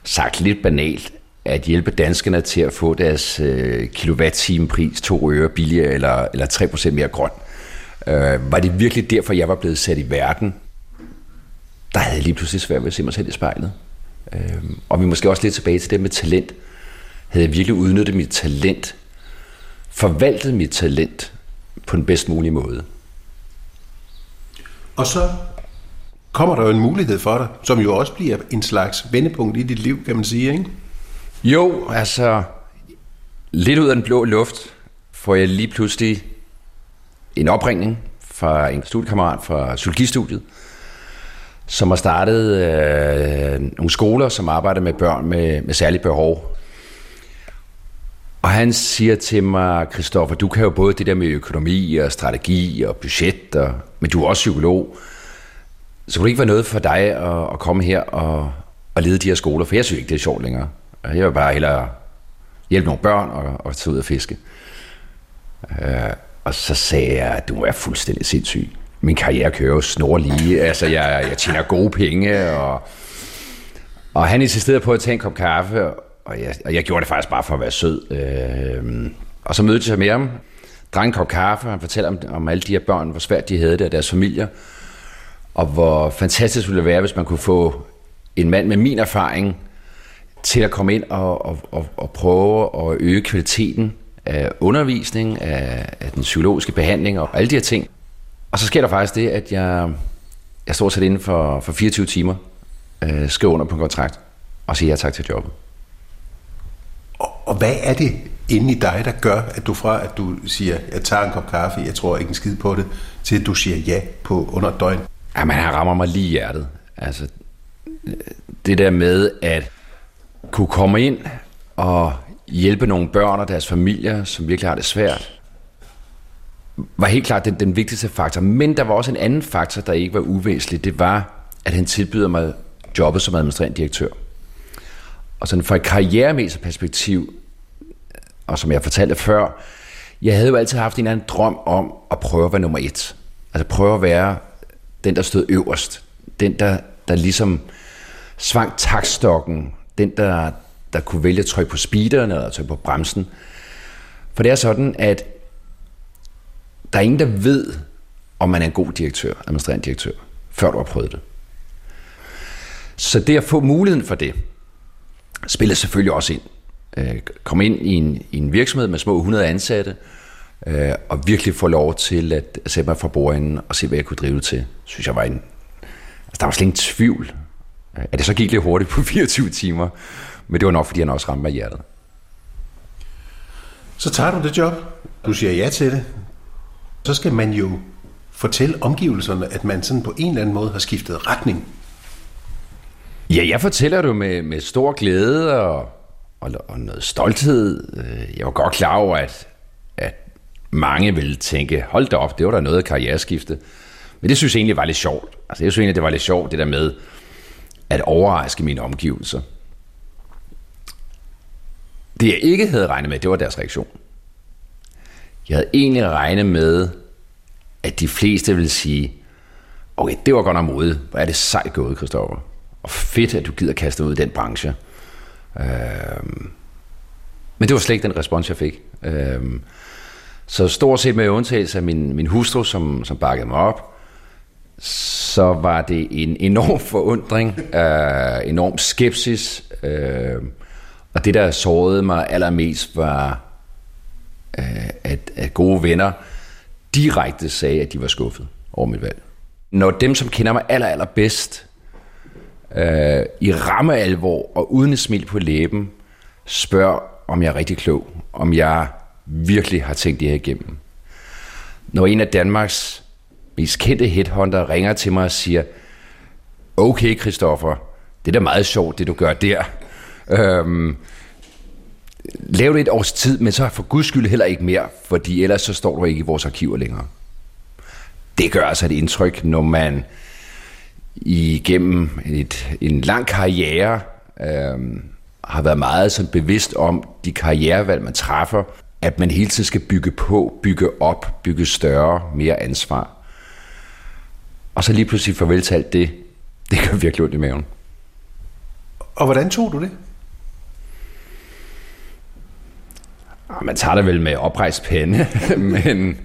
sagt 0.04 0.40
lidt 0.40 0.62
banalt, 0.62 1.12
at 1.44 1.62
hjælpe 1.62 1.90
danskerne 1.90 2.40
til 2.40 2.60
at 2.60 2.72
få 2.72 2.94
deres 2.94 3.40
øh, 3.40 3.88
kilowatt-time 3.88 4.68
pris 4.68 5.00
to 5.00 5.32
øre 5.32 5.48
billigere 5.48 5.92
eller, 5.92 6.28
eller 6.32 6.46
3% 6.46 6.90
mere 6.90 7.08
grøn. 7.08 7.30
Øh, 8.06 8.52
var 8.52 8.58
det 8.58 8.80
virkelig 8.80 9.10
derfor, 9.10 9.32
jeg 9.32 9.48
var 9.48 9.54
blevet 9.54 9.78
sat 9.78 9.98
i 9.98 10.10
verden? 10.10 10.54
Der 11.94 12.00
havde 12.00 12.16
jeg 12.16 12.22
lige 12.22 12.34
pludselig 12.34 12.60
svært 12.60 12.82
ved 12.82 12.86
at 12.86 12.94
se 12.94 13.02
mig 13.02 13.14
selv 13.14 13.28
i 13.28 13.32
spejlet. 13.32 13.72
Øh, 14.32 14.62
og 14.88 15.00
vi 15.00 15.06
måske 15.06 15.30
også 15.30 15.42
lidt 15.42 15.54
tilbage 15.54 15.78
til 15.78 15.90
det 15.90 16.00
med 16.00 16.10
talent. 16.10 16.52
Havde 17.28 17.46
jeg 17.46 17.54
virkelig 17.54 17.74
udnyttet 17.74 18.14
mit 18.14 18.28
talent, 18.28 18.94
forvaltet 19.90 20.54
mit 20.54 20.70
talent 20.70 21.32
på 21.86 21.96
den 21.96 22.06
bedst 22.06 22.28
mulige 22.28 22.50
måde. 22.50 22.84
Og 24.96 25.06
så 25.06 25.30
kommer 26.32 26.54
der 26.54 26.62
jo 26.62 26.70
en 26.70 26.80
mulighed 26.80 27.18
for 27.18 27.38
dig, 27.38 27.48
som 27.62 27.80
jo 27.80 27.96
også 27.96 28.12
bliver 28.12 28.36
en 28.50 28.62
slags 28.62 29.06
vendepunkt 29.12 29.56
i 29.56 29.62
dit 29.62 29.78
liv, 29.78 30.04
kan 30.04 30.16
man 30.16 30.24
sige, 30.24 30.52
ikke? 30.52 30.66
Jo, 31.44 31.90
altså 31.90 32.42
lidt 33.52 33.78
ud 33.78 33.88
af 33.88 33.94
den 33.96 34.04
blå 34.04 34.24
luft 34.24 34.54
får 35.12 35.34
jeg 35.34 35.48
lige 35.48 35.68
pludselig 35.68 36.24
en 37.36 37.48
opringning 37.48 37.98
fra 38.20 38.68
en 38.68 38.82
studiekammerat 38.86 39.44
fra 39.44 39.74
psykologistudiet, 39.74 40.42
som 41.66 41.88
har 41.88 41.96
startet 41.96 42.56
øh, 42.56 43.60
nogle 43.60 43.90
skoler, 43.90 44.28
som 44.28 44.48
arbejder 44.48 44.80
med 44.80 44.92
børn 44.92 45.26
med, 45.26 45.62
med 45.62 45.74
særlige 45.74 46.02
behov. 46.02 46.56
Og 48.42 48.50
han 48.50 48.72
siger 48.72 49.16
til 49.16 49.42
mig, 49.42 49.88
Kristoffer, 49.90 50.36
du 50.36 50.48
kan 50.48 50.62
jo 50.62 50.70
både 50.70 50.94
det 50.94 51.06
der 51.06 51.14
med 51.14 51.26
økonomi 51.26 51.96
og 51.96 52.12
strategi 52.12 52.82
og 52.82 52.96
budget, 52.96 53.56
og, 53.56 53.74
men 54.00 54.10
du 54.10 54.24
er 54.24 54.28
også 54.28 54.40
psykolog. 54.40 54.96
Så 56.08 56.18
kunne 56.18 56.24
det 56.24 56.30
ikke 56.30 56.38
være 56.38 56.46
noget 56.46 56.66
for 56.66 56.78
dig 56.78 56.98
at, 56.98 57.52
at 57.52 57.58
komme 57.58 57.84
her 57.84 58.00
og, 58.00 58.52
og 58.94 59.02
lede 59.02 59.18
de 59.18 59.28
her 59.28 59.34
skoler? 59.34 59.64
For 59.64 59.74
jeg 59.74 59.84
synes 59.84 59.98
ikke, 59.98 60.08
det 60.08 60.14
er 60.14 60.18
sjovt 60.18 60.42
længere. 60.42 60.68
Jeg 61.04 61.26
vil 61.26 61.32
bare 61.32 61.52
hellere 61.52 61.88
hjælpe 62.70 62.86
nogle 62.86 63.02
børn 63.02 63.30
og, 63.30 63.66
og 63.66 63.76
tage 63.76 63.94
ud 63.94 63.98
og 63.98 64.04
fiske. 64.04 64.36
Øh, 65.82 66.12
og 66.44 66.54
så 66.54 66.74
sagde 66.74 67.14
jeg, 67.14 67.32
at 67.32 67.48
du 67.48 67.62
er 67.62 67.72
fuldstændig 67.72 68.26
sindssyg. 68.26 68.70
Min 69.04 69.16
karriere 69.16 69.50
kører 69.50 69.74
jo 69.74 69.80
snorlige. 69.80 70.62
Altså, 70.62 70.86
jeg, 70.86 71.26
jeg 71.28 71.38
tjener 71.38 71.62
gode 71.62 71.90
penge, 71.90 72.50
og, 72.50 72.82
og 74.14 74.28
han 74.28 74.42
insisterede 74.42 74.80
på 74.80 74.92
at 74.92 75.00
tage 75.00 75.12
en 75.12 75.18
kop 75.18 75.34
kaffe, 75.34 75.86
og 76.24 76.40
jeg, 76.40 76.54
og 76.64 76.74
jeg 76.74 76.84
gjorde 76.84 77.00
det 77.00 77.08
faktisk 77.08 77.30
bare 77.30 77.42
for 77.42 77.54
at 77.54 77.60
være 77.60 77.70
sød. 77.70 78.12
Øh, 78.12 79.10
og 79.44 79.54
så 79.54 79.62
mødte 79.62 79.90
jeg 79.90 79.98
med 79.98 80.10
ham, 80.10 80.30
drak 80.92 81.06
en 81.06 81.12
kop 81.12 81.28
kaffe, 81.28 81.66
og 81.66 81.70
han 81.70 81.80
fortalte 81.80 82.06
om, 82.06 82.18
om 82.28 82.48
alle 82.48 82.60
de 82.60 82.72
her 82.72 82.80
børn, 82.86 83.10
hvor 83.10 83.20
svært 83.20 83.48
de 83.48 83.58
havde 83.58 83.72
det, 83.72 83.86
og 83.86 83.92
deres 83.92 84.10
familier, 84.10 84.46
og 85.54 85.66
hvor 85.66 86.10
fantastisk 86.10 86.68
ville 86.68 86.78
det 86.78 86.84
være, 86.84 87.00
hvis 87.00 87.16
man 87.16 87.24
kunne 87.24 87.38
få 87.38 87.86
en 88.36 88.50
mand 88.50 88.66
med 88.66 88.76
min 88.76 88.98
erfaring 88.98 89.56
til 90.42 90.60
at 90.60 90.70
komme 90.70 90.94
ind 90.94 91.04
og, 91.10 91.46
og, 91.46 91.58
og, 91.70 91.86
og 91.96 92.10
prøve 92.10 92.90
at 92.90 92.96
øge 93.00 93.20
kvaliteten 93.22 93.92
af 94.26 94.50
undervisning, 94.60 95.42
af, 95.42 95.88
af 96.00 96.10
den 96.10 96.22
psykologiske 96.22 96.72
behandling 96.72 97.20
og 97.20 97.36
alle 97.36 97.50
de 97.50 97.54
her 97.54 97.62
ting. 97.62 97.88
Og 98.52 98.58
så 98.58 98.66
sker 98.66 98.80
der 98.80 98.88
faktisk 98.88 99.14
det, 99.14 99.28
at 99.28 99.52
jeg, 99.52 99.90
jeg 100.66 100.74
står 100.74 100.88
til 100.88 101.02
inden 101.02 101.20
for, 101.20 101.60
for 101.60 101.72
24 101.72 102.06
timer, 102.06 102.34
øh, 103.02 103.28
skriver 103.28 103.54
under 103.54 103.66
på 103.66 103.74
en 103.74 103.80
kontrakt 103.80 104.20
og 104.66 104.76
siger 104.76 104.90
ja 104.90 104.96
tak 104.96 105.14
til 105.14 105.26
jobbet. 105.28 105.52
Og, 107.18 107.48
og 107.48 107.54
hvad 107.54 107.74
er 107.82 107.94
det 107.94 108.16
inde 108.48 108.72
i 108.72 108.74
dig, 108.74 109.02
der 109.04 109.12
gør, 109.12 109.42
at 109.54 109.66
du 109.66 109.74
fra, 109.74 110.04
at 110.04 110.16
du 110.16 110.36
siger, 110.46 110.78
jeg 110.92 111.02
tager 111.02 111.22
en 111.24 111.32
kop 111.32 111.50
kaffe, 111.50 111.80
jeg 111.80 111.94
tror 111.94 112.16
ikke 112.16 112.28
en 112.28 112.34
skid 112.34 112.56
på 112.56 112.74
det, 112.74 112.86
til 113.24 113.40
at 113.40 113.46
du 113.46 113.54
siger 113.54 113.76
ja 113.76 114.00
på 114.22 114.48
under 114.52 114.68
et 114.68 114.80
døgn? 114.80 115.00
Jamen, 115.36 115.56
han 115.56 115.74
rammer 115.74 115.94
mig 115.94 116.08
lige 116.08 116.26
i 116.26 116.30
hjertet. 116.30 116.68
Altså, 116.96 117.28
det 118.66 118.78
der 118.78 118.90
med 118.90 119.30
at 119.42 119.70
kunne 120.50 120.66
komme 120.66 121.02
ind 121.02 121.18
og 121.76 122.12
hjælpe 122.48 122.86
nogle 122.86 123.08
børn 123.08 123.40
og 123.40 123.48
deres 123.48 123.66
familier, 123.66 124.24
som 124.24 124.48
virkelig 124.48 124.70
har 124.70 124.74
det 124.74 124.84
svært, 124.84 125.41
var 126.76 127.06
helt 127.06 127.26
klart 127.26 127.44
den, 127.44 127.54
den 127.54 127.76
vigtigste 127.76 128.08
faktor. 128.08 128.40
Men 128.40 128.76
der 128.76 128.84
var 128.84 128.94
også 128.94 129.10
en 129.10 129.16
anden 129.16 129.42
faktor, 129.42 129.82
der 129.82 129.92
ikke 129.92 130.14
var 130.14 130.20
uvæsentlig. 130.20 130.84
Det 130.84 130.98
var, 130.98 131.48
at 131.64 131.72
han 131.72 131.84
tilbyder 131.84 132.28
mig 132.28 132.52
jobbet 132.98 133.22
som 133.22 133.34
administrerende 133.34 133.76
direktør. 133.76 134.08
Og 135.40 135.48
sådan 135.48 135.64
fra 135.64 135.76
et 135.76 135.82
karrieremæssigt 135.82 136.64
perspektiv, 136.64 137.34
og 138.46 138.58
som 138.58 138.72
jeg 138.72 138.82
fortalte 138.82 139.14
før, 139.14 139.62
jeg 140.22 140.34
havde 140.36 140.48
jo 140.48 140.56
altid 140.56 140.78
haft 140.78 140.96
en 140.96 141.00
eller 141.00 141.10
anden 141.10 141.26
drøm 141.28 141.58
om 141.66 141.94
at 142.10 142.20
prøve 142.20 142.44
at 142.44 142.52
være 142.52 142.60
nummer 142.60 142.78
et. 142.78 143.16
Altså 143.54 143.66
prøve 143.68 143.94
at 143.94 144.02
være 144.02 144.36
den, 145.04 145.16
der 145.16 145.22
stod 145.22 145.46
øverst. 145.48 146.04
Den, 146.40 146.58
der, 146.58 146.78
der 147.08 147.16
ligesom 147.16 147.60
svang 148.36 148.72
takstokken. 148.76 149.74
Den, 149.98 150.10
der, 150.16 150.50
der 150.92 151.00
kunne 151.00 151.24
vælge 151.24 151.40
at 151.40 151.46
trykke 151.46 151.70
på 151.70 151.76
speederen 151.76 152.30
eller 152.30 152.50
trykke 152.50 152.68
på 152.68 152.76
bremsen. 152.76 153.26
For 154.34 154.42
det 154.42 154.52
er 154.52 154.56
sådan, 154.56 154.94
at 154.98 155.24
der 156.92 156.98
er 156.98 157.02
ingen, 157.02 157.18
der 157.18 157.24
ved, 157.24 157.72
om 158.38 158.48
man 158.48 158.62
er 158.62 158.66
en 158.66 158.72
god 158.72 158.92
direktør, 158.92 159.34
administrerende 159.46 159.84
direktør, 159.84 160.12
før 160.50 160.70
du 160.70 160.76
har 160.76 160.84
prøvet 160.84 161.12
det. 161.12 161.20
Så 162.96 163.20
det 163.20 163.36
at 163.36 163.44
få 163.44 163.60
muligheden 163.60 164.06
for 164.06 164.14
det, 164.14 164.34
spiller 165.46 165.74
selvfølgelig 165.74 166.12
også 166.12 166.32
ind. 166.32 166.42
Øh, 166.96 167.20
kom 167.44 167.60
ind 167.60 167.86
i 167.86 167.94
en, 167.94 168.22
i 168.30 168.38
en 168.38 168.52
virksomhed 168.52 168.88
med 168.88 168.98
små 168.98 169.16
100 169.16 169.46
ansatte, 169.46 169.96
øh, 170.66 170.92
og 171.08 171.26
virkelig 171.26 171.54
få 171.54 171.66
lov 171.66 171.94
til 171.94 172.32
at 172.32 172.58
sætte 172.66 172.90
mig 172.90 172.96
fra 172.96 173.08
bordenden 173.08 173.60
og 173.68 173.76
se, 173.76 173.86
hvad 173.86 173.98
jeg 173.98 174.04
kunne 174.04 174.16
drive 174.16 174.34
det 174.34 174.42
til, 174.44 174.64
synes 174.84 175.06
jeg 175.06 175.16
var 175.16 175.22
en... 175.22 175.42
Altså, 176.26 176.38
der 176.40 176.46
var 176.46 176.50
slet 176.50 176.62
ingen 176.62 176.76
tvivl. 176.76 177.32
At 177.94 178.18
det 178.18 178.26
så 178.26 178.34
gik 178.34 178.52
lidt 178.52 178.62
hurtigt 178.62 178.90
på 178.90 179.02
24 179.12 179.50
timer, 179.50 179.88
men 180.48 180.60
det 180.60 180.66
var 180.66 180.72
nok, 180.72 180.86
fordi 180.86 181.00
han 181.00 181.10
også 181.10 181.28
ramte 181.28 181.42
mig 181.42 181.50
i 181.50 181.54
hjertet. 181.54 181.80
Så 183.96 184.10
tager 184.10 184.30
du 184.30 184.48
det 184.48 184.58
job, 184.58 184.72
du 185.26 185.32
siger 185.32 185.52
ja 185.52 185.70
til 185.70 185.92
det, 185.92 186.04
så 187.04 187.14
skal 187.14 187.32
man 187.32 187.52
jo 187.52 187.70
fortælle 188.30 188.82
omgivelserne, 188.82 189.52
at 189.52 189.64
man 189.64 189.82
sådan 189.82 190.02
på 190.02 190.14
en 190.18 190.28
eller 190.28 190.40
anden 190.40 190.54
måde 190.54 190.70
har 190.70 190.78
skiftet 190.78 191.26
retning. 191.26 191.66
Ja, 193.30 193.46
jeg 193.48 193.60
fortæller 193.60 194.02
det 194.02 194.16
med, 194.16 194.42
med 194.42 194.60
stor 194.60 194.92
glæde 194.92 195.60
og, 195.60 195.88
og, 196.40 196.52
og 196.68 196.80
noget 196.80 197.04
stolthed. 197.04 197.88
Øh, 197.96 198.38
jeg 198.38 198.46
var 198.46 198.52
godt 198.52 198.74
klar 198.74 198.96
over, 198.96 199.16
at, 199.16 199.48
at 199.96 200.14
mange 200.70 201.14
ville 201.14 201.36
tænke, 201.36 201.84
hold 201.88 202.06
da 202.06 202.16
op, 202.16 202.38
det 202.38 202.46
var 202.46 202.52
da 202.52 202.60
noget 202.60 202.78
af 202.78 202.84
karriereskifte. 202.84 203.58
Men 204.20 204.28
det 204.28 204.36
synes 204.36 204.54
jeg 204.54 204.58
egentlig 204.58 204.76
var 204.76 204.84
lidt 204.84 204.96
sjovt. 204.96 205.38
Altså, 205.48 205.64
jeg 205.64 205.72
synes 205.72 205.82
egentlig, 205.82 205.94
det 205.94 206.02
var 206.02 206.10
lidt 206.10 206.22
sjovt, 206.22 206.50
det 206.50 206.58
der 206.58 206.64
med 206.64 206.94
at 207.90 208.00
overraske 208.00 208.62
mine 208.62 208.82
omgivelser. 208.82 209.40
Det 212.20 212.28
jeg 212.28 212.38
ikke 212.42 212.68
havde 212.68 212.86
regnet 212.86 213.08
med, 213.08 213.18
det 213.18 213.30
var 213.30 213.36
deres 213.36 213.58
reaktion. 213.58 213.86
Jeg 215.48 215.56
havde 215.56 215.68
egentlig 215.74 216.08
regnet 216.08 216.46
med, 216.46 216.88
at 217.82 218.00
de 218.00 218.08
fleste 218.08 218.54
ville 218.54 218.68
sige, 218.68 219.12
okay, 219.96 220.16
det 220.26 220.34
var 220.34 220.42
godt 220.42 220.54
nok 220.54 220.64
modet. 220.64 221.00
Hvor 221.10 221.20
er 221.20 221.24
det 221.24 221.36
sejt 221.36 221.72
gået, 221.72 221.96
Christoffer. 221.96 222.44
Og 222.82 222.90
fedt, 222.90 223.34
at 223.34 223.46
du 223.46 223.52
gider 223.52 223.72
kaste 223.72 224.04
ud 224.04 224.12
i 224.12 224.16
den 224.16 224.30
branche. 224.30 224.74
Øh, 225.60 225.66
men 227.58 227.68
det 227.68 227.74
var 227.74 227.80
slet 227.80 227.94
ikke 227.94 228.08
den 228.08 228.16
respons, 228.16 228.48
jeg 228.48 228.56
fik. 228.56 228.82
Øh, 229.02 229.40
så 230.46 230.68
stort 230.68 231.00
set 231.00 231.16
med 231.16 231.28
undtagelse 231.28 231.78
af 231.78 231.82
min, 231.82 232.16
min 232.16 232.26
hustru, 232.26 232.64
som, 232.64 233.04
som 233.04 233.16
bakkede 233.16 233.48
mig 233.48 233.58
op, 233.58 233.94
så 234.78 235.52
var 235.52 235.82
det 235.82 236.08
en 236.10 236.36
enorm 236.40 236.80
forundring, 236.80 237.58
øh, 237.74 238.48
enorm 238.48 238.78
skepsis, 238.78 239.64
øh, 239.82 240.42
og 241.14 241.24
det, 241.24 241.34
der 241.34 241.50
sårede 241.50 242.02
mig 242.02 242.26
allermest, 242.30 242.96
var, 242.96 243.51
at, 244.54 245.30
at 245.36 245.54
gode 245.54 245.82
venner 245.82 246.12
direkte 246.94 247.48
sagde, 247.48 247.80
at 247.80 247.92
de 247.92 248.00
var 248.00 248.06
skuffet 248.08 248.48
over 248.72 248.86
mit 248.86 249.02
valg. 249.02 249.22
Når 249.70 249.90
dem, 249.90 250.14
som 250.14 250.28
kender 250.28 250.52
mig 250.52 250.62
aller, 250.68 250.86
aller 250.86 251.04
bedst, 251.04 251.66
øh, 252.74 253.24
i 253.40 253.52
ramme 253.52 253.96
alvor 253.96 254.50
og 254.56 254.72
uden 254.72 254.92
et 254.92 254.98
smil 254.98 255.26
på 255.26 255.38
læben, 255.38 255.90
spørger, 256.46 256.98
om 257.28 257.42
jeg 257.42 257.48
er 257.48 257.54
rigtig 257.54 257.76
klog, 257.76 258.10
om 258.32 258.52
jeg 258.52 258.86
virkelig 259.26 259.84
har 259.84 259.94
tænkt 259.94 260.20
det 260.20 260.28
her 260.28 260.34
igennem. 260.34 260.76
Når 261.88 262.06
en 262.06 262.20
af 262.20 262.28
Danmarks 262.28 263.02
mest 263.56 263.78
kendte 263.78 264.06
headhunter 264.06 264.70
ringer 264.70 264.92
til 264.92 265.12
mig 265.12 265.24
og 265.24 265.30
siger, 265.30 265.62
okay 266.76 267.20
Christoffer, 267.20 267.76
det 268.24 268.30
er 268.30 268.32
da 268.32 268.40
meget 268.40 268.66
sjovt, 268.66 268.98
det 268.98 269.06
du 269.06 269.12
gør 269.12 269.32
der. 269.32 269.62
Øhm, 270.28 270.96
lav 272.38 272.72
det 272.72 272.80
et 272.80 272.88
års 272.88 273.12
tid, 273.12 273.38
men 273.38 273.52
så 273.52 273.68
for 273.68 273.82
guds 273.82 274.06
skyld 274.06 274.26
heller 274.26 274.44
ikke 274.44 274.64
mere, 274.64 274.88
fordi 275.04 275.42
ellers 275.42 275.62
så 275.62 275.74
står 275.74 275.96
du 275.96 276.04
ikke 276.04 276.18
i 276.18 276.22
vores 276.22 276.46
arkiver 276.46 276.76
længere. 276.76 277.06
Det 278.38 278.52
gør 278.52 278.64
altså 278.64 278.86
et 278.86 278.92
indtryk, 278.92 279.44
når 279.44 279.60
man 279.60 280.04
igennem 281.16 282.20
et, 282.26 282.76
en 282.80 283.00
lang 283.00 283.26
karriere 283.26 284.00
øh, 284.40 284.78
har 285.44 285.62
været 285.62 285.78
meget 285.78 286.12
sådan 286.12 286.30
bevidst 286.30 286.74
om 286.74 287.08
de 287.24 287.32
karrierevalg, 287.32 288.02
man 288.02 288.12
træffer, 288.12 288.64
at 289.02 289.18
man 289.18 289.30
hele 289.30 289.50
tiden 289.50 289.64
skal 289.64 289.80
bygge 289.80 290.10
på, 290.10 290.58
bygge 290.62 290.88
op, 291.00 291.42
bygge 291.42 291.66
større, 291.66 292.22
mere 292.34 292.62
ansvar. 292.62 293.10
Og 294.74 294.84
så 294.84 294.92
lige 294.92 295.04
pludselig 295.04 295.36
farvel 295.36 295.62
til 295.62 295.74
alt 295.74 295.92
det, 295.92 296.10
det 296.70 296.78
gør 296.90 296.96
virkelig 296.96 297.24
ondt 297.24 297.34
i 297.34 297.38
maven. 297.38 297.64
Og 299.14 299.24
hvordan 299.24 299.50
tog 299.50 299.72
du 299.72 299.80
det? 299.80 299.90
Man 303.62 303.76
tager 303.76 303.94
det 303.94 304.06
vel 304.06 304.20
med 304.20 304.36
oprejst 304.36 304.84
pande, 304.84 305.26
men, 305.56 306.20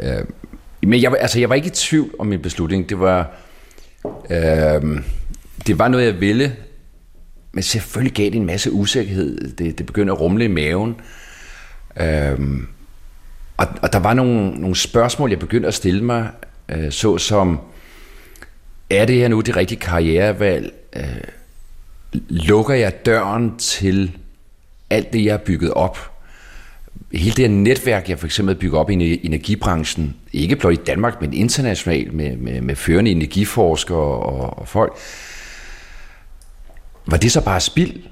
øh, 0.00 0.24
men 0.82 1.02
jeg, 1.02 1.14
altså, 1.20 1.40
jeg 1.40 1.48
var 1.48 1.54
ikke 1.54 1.66
i 1.66 1.70
tvivl 1.70 2.14
om 2.18 2.26
min 2.26 2.42
beslutning. 2.42 2.88
Det 2.88 3.00
var, 3.00 3.30
øh, 4.30 5.02
det 5.66 5.78
var 5.78 5.88
noget, 5.88 6.06
jeg 6.06 6.20
ville, 6.20 6.56
men 7.52 7.62
selvfølgelig 7.62 8.14
gav 8.14 8.24
det 8.24 8.34
en 8.34 8.46
masse 8.46 8.72
usikkerhed. 8.72 9.52
Det, 9.54 9.78
det 9.78 9.86
begyndte 9.86 10.12
at 10.12 10.20
rumle 10.20 10.44
i 10.44 10.48
maven. 10.48 10.96
Øh, 12.00 12.38
og, 13.56 13.66
og 13.82 13.92
der 13.92 13.98
var 13.98 14.14
nogle, 14.14 14.50
nogle 14.50 14.76
spørgsmål, 14.76 15.30
jeg 15.30 15.38
begyndte 15.38 15.68
at 15.68 15.74
stille 15.74 16.04
mig, 16.04 16.30
øh, 16.68 16.92
så 16.92 17.18
som, 17.18 17.60
er 18.90 19.04
det 19.04 19.16
her 19.16 19.28
nu 19.28 19.40
det 19.40 19.56
rigtige 19.56 19.80
karrierevalg? 19.80 20.74
Øh, 20.96 21.02
lukker 22.28 22.74
jeg 22.74 23.06
døren 23.06 23.56
til 23.58 24.16
alt 24.90 25.12
det, 25.12 25.24
jeg 25.24 25.32
har 25.32 25.38
bygget 25.38 25.72
op? 25.72 26.16
hele 27.12 27.34
det 27.36 27.48
her 27.48 27.48
netværk, 27.48 28.08
jeg 28.08 28.18
for 28.18 28.26
eksempel 28.26 28.54
bygger 28.54 28.78
op 28.78 28.90
i 28.90 29.26
energibranchen, 29.26 30.16
ikke 30.32 30.56
blot 30.56 30.72
i 30.72 30.76
Danmark, 30.76 31.20
men 31.20 31.32
internationalt 31.32 32.12
med, 32.12 32.36
med, 32.36 32.60
med 32.60 32.76
førende 32.76 33.10
energiforskere 33.10 33.98
og, 33.98 34.58
og 34.58 34.68
folk, 34.68 34.96
var 37.06 37.16
det 37.16 37.32
så 37.32 37.40
bare 37.40 37.60
spild? 37.60 38.02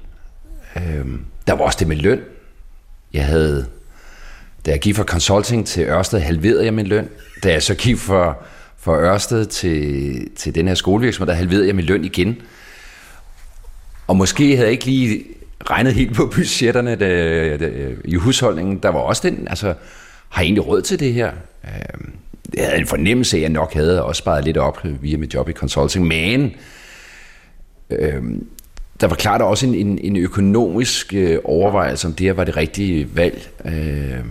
Øhm, 0.77 1.25
der 1.47 1.53
var 1.53 1.65
også 1.65 1.79
det 1.79 1.89
med 1.89 1.97
løn. 1.97 2.21
Jeg 3.13 3.27
havde, 3.27 3.67
da 4.67 4.71
jeg 4.71 4.81
gik 4.81 4.97
fra 4.97 5.05
consulting 5.05 5.67
til 5.67 5.85
Ørsted, 5.85 6.21
halverede 6.21 6.65
jeg 6.65 6.75
min 6.75 6.87
løn. 6.87 7.09
Da 7.43 7.53
jeg 7.53 7.63
så 7.63 7.75
gik 7.75 7.97
fra, 7.97 8.35
fra 8.79 8.99
Ørsted 8.99 9.47
til, 9.47 10.29
til 10.37 10.55
den 10.55 10.69
her 10.69 10.75
skolevirksomhed, 10.75 11.27
der 11.27 11.35
halverede 11.35 11.67
jeg 11.67 11.75
min 11.75 11.85
løn 11.85 12.05
igen. 12.05 12.37
Og 14.07 14.17
måske 14.17 14.57
havde 14.57 14.67
jeg 14.67 14.73
ikke 14.73 14.85
lige 14.85 15.25
regnet 15.71 15.95
helt 15.95 16.15
på 16.15 16.27
budgetterne 16.27 16.91
det, 16.91 17.61
det, 17.61 17.97
i 18.05 18.15
husholdningen. 18.15 18.79
Der 18.79 18.89
var 18.89 19.01
også 19.01 19.29
den, 19.29 19.49
altså, 19.49 19.75
har 20.29 20.43
jeg 20.43 20.47
egentlig 20.47 20.67
råd 20.67 20.83
til 20.83 21.01
det 21.01 21.13
her? 21.13 21.33
Øhm, 21.65 22.13
jeg 22.55 22.65
havde 22.65 22.79
en 22.79 22.87
fornemmelse 22.87 23.37
af, 23.37 23.39
at 23.39 23.43
jeg 23.43 23.51
nok 23.51 23.75
havde 23.75 24.05
også 24.05 24.19
sparet 24.19 24.45
lidt 24.45 24.57
op 24.57 24.81
via 25.01 25.17
mit 25.17 25.35
job 25.35 25.49
i 25.49 25.53
consulting, 25.53 26.07
men 26.07 26.55
øhm, 27.91 28.47
der 29.01 29.07
var 29.07 29.17
klart 29.17 29.43
også 29.43 29.67
en, 29.67 29.75
en, 29.75 29.99
en 29.99 30.17
økonomisk 30.17 31.15
øh, 31.15 31.39
overvejelse, 31.45 32.07
om 32.07 32.13
det 32.13 32.27
her 32.27 32.33
var 32.33 32.45
det 32.45 32.57
rigtige 32.57 33.17
valg. 33.17 33.49
Øh, 33.65 34.25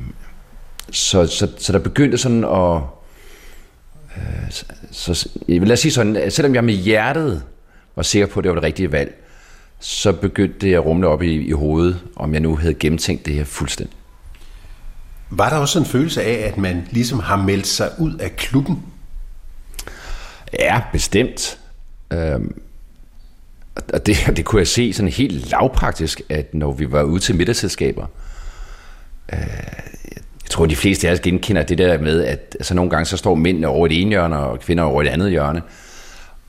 så, 0.92 1.28
så, 1.28 1.48
så 1.58 1.74
der 1.74 1.80
begyndte 1.80 2.18
sådan 2.18 2.44
at... 2.44 2.82
Øh, 4.18 4.52
så, 4.52 5.14
så, 5.14 5.30
lad 5.48 5.72
os 5.72 5.80
sige 5.80 5.92
sådan, 5.92 6.32
selvom 6.32 6.56
jeg 6.56 6.64
med 6.64 6.74
hjertet 6.74 7.44
var 7.96 8.04
sikker 8.04 8.28
på, 8.28 8.40
at 8.40 8.44
det 8.44 8.50
var 8.50 8.56
det 8.56 8.64
rigtige 8.64 8.92
valg, 8.92 9.23
så 9.86 10.12
begyndte 10.12 10.60
det 10.60 10.74
at 10.74 10.86
rumle 10.86 11.08
op 11.08 11.22
i, 11.22 11.48
i 11.48 11.52
hovedet, 11.52 12.00
om 12.16 12.34
jeg 12.34 12.42
nu 12.42 12.56
havde 12.56 12.74
gennemtænkt 12.74 13.26
det 13.26 13.34
her 13.34 13.44
fuldstændig. 13.44 13.98
Var 15.30 15.50
der 15.50 15.58
også 15.58 15.80
en 15.80 15.86
følelse 15.86 16.24
af, 16.24 16.48
at 16.48 16.58
man 16.58 16.88
ligesom 16.92 17.20
har 17.20 17.36
meldt 17.36 17.68
sig 17.68 17.90
ud 18.00 18.14
af 18.14 18.36
klubben? 18.36 18.84
Ja, 20.60 20.82
bestemt. 20.92 21.60
Øhm, 22.14 22.62
og 23.94 24.06
det, 24.06 24.18
det 24.38 24.46
kunne 24.46 24.60
jeg 24.60 24.68
se 24.68 24.94
sådan 24.94 25.12
helt 25.12 25.52
lavpraktisk, 25.52 26.22
at 26.30 26.54
når 26.54 26.72
vi 26.72 26.92
var 26.92 27.04
ude 27.04 27.20
til 27.20 27.36
middagsselskaber, 27.36 28.06
øh, 29.34 29.40
jeg 30.44 30.50
tror, 30.50 30.66
de 30.66 30.76
fleste 30.76 31.10
af 31.10 31.14
os 31.14 31.20
genkender 31.20 31.64
det 31.64 31.78
der 31.78 31.98
med, 31.98 32.24
at 32.24 32.56
altså, 32.60 32.74
nogle 32.74 32.92
gange 32.92 33.06
så 33.06 33.18
står 33.18 33.36
mændene 33.36 33.68
over 33.68 33.88
det 33.88 34.02
ene 34.02 34.10
hjørne, 34.10 34.38
og 34.38 34.60
kvinder 34.60 34.84
over 34.84 35.04
det 35.04 35.10
andet 35.10 35.30
hjørne. 35.30 35.62